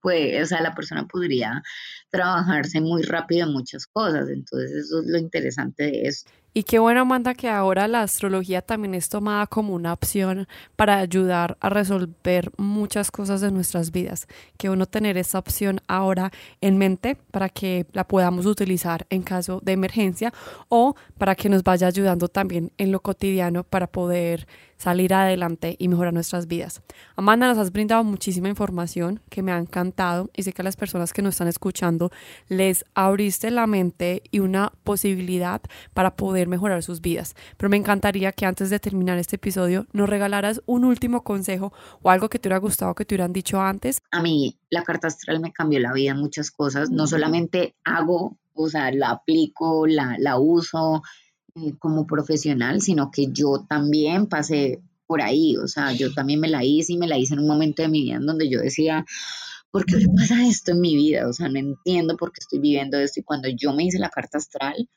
pues, 0.00 0.42
o 0.42 0.46
sea, 0.46 0.62
la 0.62 0.74
persona 0.74 1.06
podría 1.06 1.62
trabajarse 2.10 2.80
muy 2.80 3.02
rápido 3.02 3.46
en 3.46 3.52
muchas 3.52 3.86
cosas. 3.86 4.28
Entonces, 4.28 4.72
eso 4.72 5.00
es 5.00 5.06
lo 5.06 5.18
interesante 5.18 5.84
de 5.84 6.02
esto. 6.02 6.30
Y 6.52 6.64
qué 6.64 6.80
bueno, 6.80 7.02
Amanda, 7.02 7.34
que 7.34 7.48
ahora 7.48 7.86
la 7.86 8.02
astrología 8.02 8.60
también 8.60 8.94
es 8.94 9.08
tomada 9.08 9.46
como 9.46 9.72
una 9.72 9.92
opción 9.92 10.48
para 10.74 10.98
ayudar 10.98 11.56
a 11.60 11.68
resolver 11.68 12.50
muchas 12.56 13.12
cosas 13.12 13.40
de 13.40 13.52
nuestras 13.52 13.92
vidas. 13.92 14.26
Qué 14.58 14.66
bueno 14.66 14.86
tener 14.86 15.16
esa 15.16 15.38
opción 15.38 15.80
ahora 15.86 16.32
en 16.60 16.76
mente 16.76 17.16
para 17.30 17.50
que 17.50 17.86
la 17.92 18.02
podamos 18.02 18.46
utilizar 18.46 19.06
en 19.10 19.22
caso 19.22 19.60
de 19.62 19.72
emergencia 19.72 20.34
o 20.68 20.96
para 21.18 21.36
que 21.36 21.48
nos 21.48 21.62
vaya 21.62 21.86
ayudando 21.86 22.26
también 22.26 22.72
en 22.78 22.90
lo 22.90 22.98
cotidiano 22.98 23.62
para 23.62 23.86
poder 23.86 24.48
salir 24.80 25.12
adelante 25.12 25.76
y 25.78 25.88
mejorar 25.88 26.14
nuestras 26.14 26.46
vidas. 26.46 26.80
Amanda, 27.14 27.46
nos 27.46 27.58
has 27.58 27.70
brindado 27.70 28.02
muchísima 28.02 28.48
información 28.48 29.20
que 29.28 29.42
me 29.42 29.52
ha 29.52 29.58
encantado 29.58 30.30
y 30.34 30.42
sé 30.42 30.54
que 30.54 30.62
a 30.62 30.64
las 30.64 30.76
personas 30.76 31.12
que 31.12 31.20
nos 31.20 31.34
están 31.34 31.48
escuchando 31.48 31.99
les 32.48 32.84
abriste 32.94 33.50
la 33.50 33.66
mente 33.66 34.22
y 34.30 34.38
una 34.38 34.72
posibilidad 34.84 35.60
para 35.92 36.16
poder 36.16 36.48
mejorar 36.48 36.82
sus 36.82 37.00
vidas. 37.00 37.34
Pero 37.56 37.68
me 37.68 37.76
encantaría 37.76 38.32
que 38.32 38.46
antes 38.46 38.70
de 38.70 38.80
terminar 38.80 39.18
este 39.18 39.36
episodio 39.36 39.86
nos 39.92 40.08
regalaras 40.08 40.62
un 40.66 40.84
último 40.84 41.22
consejo 41.22 41.72
o 42.02 42.10
algo 42.10 42.28
que 42.28 42.38
te 42.38 42.48
hubiera 42.48 42.58
gustado 42.58 42.94
que 42.94 43.04
te 43.04 43.14
hubieran 43.14 43.32
dicho 43.32 43.60
antes. 43.60 44.00
A 44.10 44.22
mí 44.22 44.56
la 44.70 44.82
carta 44.84 45.08
astral 45.08 45.40
me 45.40 45.52
cambió 45.52 45.80
la 45.80 45.92
vida 45.92 46.12
en 46.12 46.18
muchas 46.18 46.50
cosas. 46.50 46.90
No 46.90 47.06
solamente 47.06 47.74
hago, 47.84 48.38
o 48.54 48.68
sea, 48.68 48.90
la 48.92 49.10
aplico, 49.10 49.86
la, 49.86 50.16
la 50.18 50.38
uso, 50.38 51.02
eh, 51.56 51.74
como 51.78 52.06
profesional, 52.06 52.80
sino 52.80 53.10
que 53.10 53.26
yo 53.32 53.66
también 53.68 54.26
pasé 54.26 54.80
por 55.06 55.20
ahí, 55.20 55.56
o 55.56 55.66
sea, 55.66 55.92
yo 55.92 56.14
también 56.14 56.38
me 56.38 56.46
la 56.46 56.64
hice 56.64 56.92
y 56.92 56.96
me 56.96 57.08
la 57.08 57.18
hice 57.18 57.34
en 57.34 57.40
un 57.40 57.48
momento 57.48 57.82
de 57.82 57.88
mi 57.88 58.02
vida 58.02 58.16
en 58.16 58.26
donde 58.26 58.48
yo 58.48 58.60
decía, 58.60 59.04
¿por 59.70 59.84
qué 59.86 59.96
pasa 60.16 60.46
esto 60.46 60.72
en 60.72 60.80
mi 60.80 60.96
vida? 60.96 61.28
O 61.28 61.32
sea, 61.32 61.48
no 61.48 61.58
entiendo 61.58 62.16
por 62.16 62.32
qué 62.32 62.40
estoy 62.40 62.58
viviendo 62.60 62.98
esto. 62.98 63.20
Y 63.20 63.24
cuando 63.24 63.48
yo 63.48 63.72
me 63.72 63.84
hice 63.84 63.98
la 63.98 64.10
carta 64.10 64.38
astral, 64.38 64.88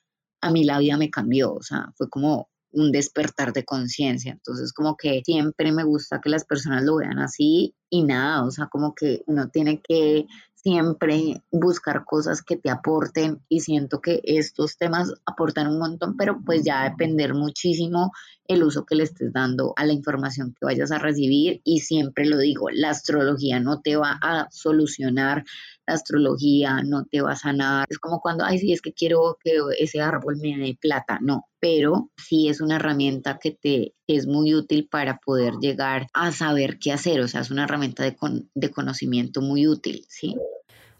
a 0.42 0.52
mí 0.52 0.64
la 0.64 0.80
vida 0.80 0.98
me 0.98 1.10
cambió, 1.10 1.54
o 1.54 1.62
sea, 1.64 1.92
fue 1.96 2.10
como 2.10 2.50
un 2.72 2.92
despertar 2.92 3.54
de 3.54 3.66
conciencia. 3.66 4.32
Entonces, 4.34 4.74
como 4.74 4.98
que 4.98 5.22
siempre 5.24 5.72
me 5.72 5.84
gusta 5.84 6.20
que 6.22 6.30
las 6.30 6.44
personas 6.46 6.84
lo 6.84 6.98
vean 6.98 7.20
así 7.20 7.76
y 7.90 8.04
nada, 8.04 8.44
o 8.46 8.52
sea, 8.52 8.68
como 8.68 8.94
que 8.96 9.24
uno 9.28 9.50
tiene 9.50 9.82
que 9.82 10.26
siempre 10.64 11.44
buscar 11.52 12.06
cosas 12.06 12.42
que 12.42 12.56
te 12.56 12.70
aporten 12.70 13.42
y 13.50 13.60
siento 13.60 14.00
que 14.00 14.22
estos 14.24 14.78
temas 14.78 15.14
aportan 15.26 15.68
un 15.68 15.78
montón, 15.78 16.16
pero 16.16 16.40
pues 16.46 16.64
ya 16.64 16.90
depender 16.90 17.34
muchísimo 17.34 18.14
el 18.48 18.64
uso 18.64 18.86
que 18.86 18.96
le 18.96 19.04
estés 19.04 19.34
dando 19.34 19.74
a 19.76 19.86
la 19.86 19.94
información 19.94 20.54
que 20.54 20.66
vayas 20.66 20.92
a 20.92 21.00
recibir 21.00 21.62
y 21.66 21.82
siempre 21.82 22.26
lo 22.26 22.38
digo, 22.38 22.70
la 22.72 22.92
astrología 22.92 23.60
no 23.60 23.82
te 23.82 23.98
va 23.98 24.18
a 24.22 24.48
solucionar, 24.52 25.44
la 25.86 25.96
astrología 25.96 26.82
no 26.82 27.06
te 27.06 27.22
va 27.22 27.34
a 27.34 27.38
sanar, 27.38 27.86
es 27.90 28.00
como 28.00 28.22
cuando, 28.22 28.46
ay, 28.46 28.60
sí, 28.60 28.72
es 28.72 28.82
que 28.82 28.94
quiero 28.94 29.38
que 29.44 29.58
ese 29.80 30.00
árbol 30.00 30.38
me 30.42 30.58
dé 30.58 30.78
plata, 30.80 31.20
no, 31.22 31.48
pero 31.60 32.10
sí 32.18 32.48
es 32.48 32.62
una 32.62 32.78
herramienta 32.78 33.38
que 33.38 33.52
te 33.52 33.96
es 34.08 34.28
muy 34.28 34.54
útil 34.54 34.88
para 34.90 35.18
poder 35.18 35.56
llegar 35.62 36.08
a 36.14 36.32
saber 36.32 36.80
qué 36.80 36.94
hacer, 36.94 37.20
o 37.20 37.28
sea, 37.28 37.42
es 37.42 37.52
una 37.52 37.66
herramienta 37.66 38.04
de, 38.04 38.16
de 38.54 38.72
conocimiento 38.72 39.42
muy 39.42 39.68
útil, 39.68 40.06
¿sí? 40.08 40.36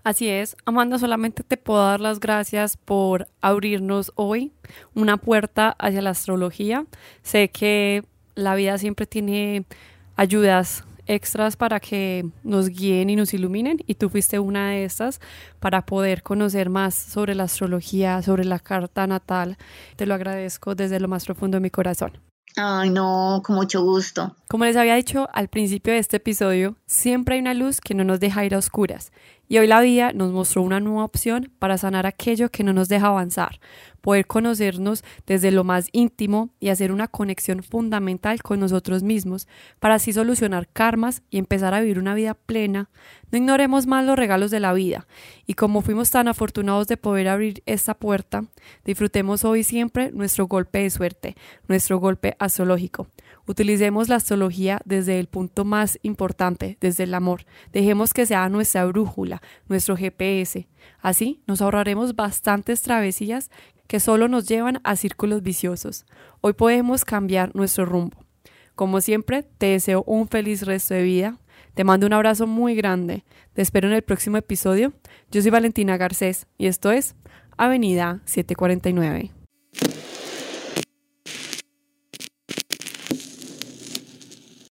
Así 0.04 0.28
es, 0.28 0.58
Amanda, 0.66 1.00
solamente 1.00 1.44
te 1.44 1.56
puedo 1.56 1.82
dar 1.82 2.02
las 2.02 2.20
gracias 2.20 2.76
por 2.76 3.30
abrirnos 3.40 4.12
hoy 4.16 4.52
una 4.96 5.16
puerta 5.16 5.76
hacia 5.80 6.02
la 6.02 6.10
astrología. 6.10 6.86
Sé 7.22 7.50
que 7.50 8.04
la 8.36 8.56
vida 8.56 8.78
siempre 8.78 9.06
tiene 9.06 9.64
ayudas 10.18 10.84
extras 11.06 11.56
para 11.56 11.80
que 11.80 12.26
nos 12.44 12.68
guíen 12.68 13.10
y 13.10 13.16
nos 13.16 13.34
iluminen 13.34 13.78
y 13.88 13.96
tú 13.96 14.10
fuiste 14.10 14.40
una 14.40 14.72
de 14.72 14.84
estas 14.84 15.22
para 15.62 15.86
poder 15.86 16.22
conocer 16.22 16.70
más 16.70 16.96
sobre 16.96 17.34
la 17.34 17.44
astrología, 17.44 18.22
sobre 18.22 18.44
la 18.44 18.60
carta 18.60 19.08
natal. 19.08 19.58
Te 19.96 20.06
lo 20.06 20.16
agradezco 20.16 20.76
desde 20.76 21.00
lo 21.00 21.08
más 21.08 21.26
profundo 21.26 21.56
de 21.56 21.62
mi 21.62 21.70
corazón. 21.70 22.20
Ay, 22.56 22.90
no, 22.92 23.42
con 23.44 23.56
mucho 23.56 23.82
gusto. 23.82 24.36
Como 24.48 24.66
les 24.66 24.76
había 24.76 24.96
dicho 24.96 25.28
al 25.34 25.48
principio 25.48 25.94
de 25.94 26.00
este 26.00 26.18
episodio, 26.18 26.76
siempre 26.86 27.36
hay 27.36 27.42
una 27.42 27.56
luz 27.56 27.82
que 27.82 27.96
no 27.96 28.04
nos 28.04 28.20
deja 28.20 28.46
ir 28.46 28.54
a 28.54 28.60
oscuras. 28.60 29.12
Y 29.54 29.60
hoy 29.60 29.68
la 29.68 29.82
vida 29.82 30.14
nos 30.14 30.32
mostró 30.32 30.64
una 30.64 30.80
nueva 30.80 31.04
opción 31.04 31.52
para 31.60 31.78
sanar 31.78 32.08
aquello 32.08 32.50
que 32.50 32.64
no 32.64 32.74
nos 32.74 32.90
deja 32.90 33.06
avanzar, 33.06 33.60
poder 34.02 34.26
conocernos 34.26 35.04
desde 35.28 35.52
lo 35.52 35.64
más 35.64 35.90
íntimo 35.92 36.50
y 36.60 36.70
hacer 36.70 36.92
una 36.92 37.08
conexión 37.08 37.62
fundamental 37.62 38.42
con 38.42 38.60
nosotros 38.60 39.04
mismos, 39.04 39.48
para 39.80 39.94
así 39.94 40.12
solucionar 40.12 40.68
karmas 40.74 41.22
y 41.30 41.38
empezar 41.38 41.76
a 41.76 41.82
vivir 41.82 42.00
una 42.00 42.16
vida 42.16 42.34
plena. 42.34 42.90
No 43.32 43.38
ignoremos 43.38 43.86
más 43.86 44.04
los 44.04 44.18
regalos 44.18 44.50
de 44.50 44.60
la 44.60 44.74
vida, 44.74 45.06
y 45.46 45.54
como 45.54 45.84
fuimos 45.84 46.10
tan 46.10 46.28
afortunados 46.28 46.88
de 46.88 46.98
poder 46.98 47.28
abrir 47.28 47.62
esta 47.68 47.94
puerta, 47.94 48.46
disfrutemos 48.86 49.46
hoy 49.46 49.62
siempre 49.62 50.12
nuestro 50.14 50.48
golpe 50.48 50.80
de 50.80 50.90
suerte, 50.90 51.36
nuestro 51.68 52.00
golpe 52.00 52.36
astrológico. 52.40 53.08
Utilicemos 53.46 54.08
la 54.08 54.16
astrología 54.16 54.80
desde 54.86 55.20
el 55.20 55.28
punto 55.28 55.66
más 55.66 56.00
importante, 56.02 56.78
desde 56.80 57.04
el 57.04 57.14
amor. 57.14 57.46
Dejemos 57.74 58.14
que 58.14 58.26
sea 58.26 58.48
nuestra 58.48 58.86
brújula, 58.86 59.42
nuestro 59.68 59.98
GPS. 59.98 60.68
Así 61.02 61.42
nos 61.46 61.62
ahorraremos 61.62 62.16
bastantes 62.16 62.82
travesías 62.82 63.52
que 63.88 64.00
solo 64.00 64.30
nos 64.30 64.48
llevan 64.48 64.80
a 64.84 64.96
círculos 64.96 65.44
viciosos. 65.44 66.06
Hoy 66.40 66.54
podemos 66.54 67.04
cambiar 67.04 67.54
nuestro 67.54 67.86
rumbo. 67.86 68.18
Como 68.76 69.02
siempre, 69.02 69.44
te 69.44 69.68
deseo 69.68 70.04
un 70.08 70.28
feliz 70.30 70.66
resto 70.66 70.94
de 70.94 71.04
vida. 71.04 71.38
Te 71.74 71.84
mando 71.84 72.08
un 72.08 72.14
abrazo 72.14 72.48
muy 72.48 72.76
grande. 72.76 73.24
Te 73.54 73.62
espero 73.62 73.88
en 73.88 73.94
el 73.94 74.04
próximo 74.04 74.38
episodio. 74.38 74.94
Yo 75.32 75.42
soy 75.42 75.52
Valentina 75.52 75.98
Garcés 75.98 76.48
y 76.58 76.68
esto 76.68 76.92
es 76.92 77.16
Avenida 77.58 78.22
749. 78.26 79.43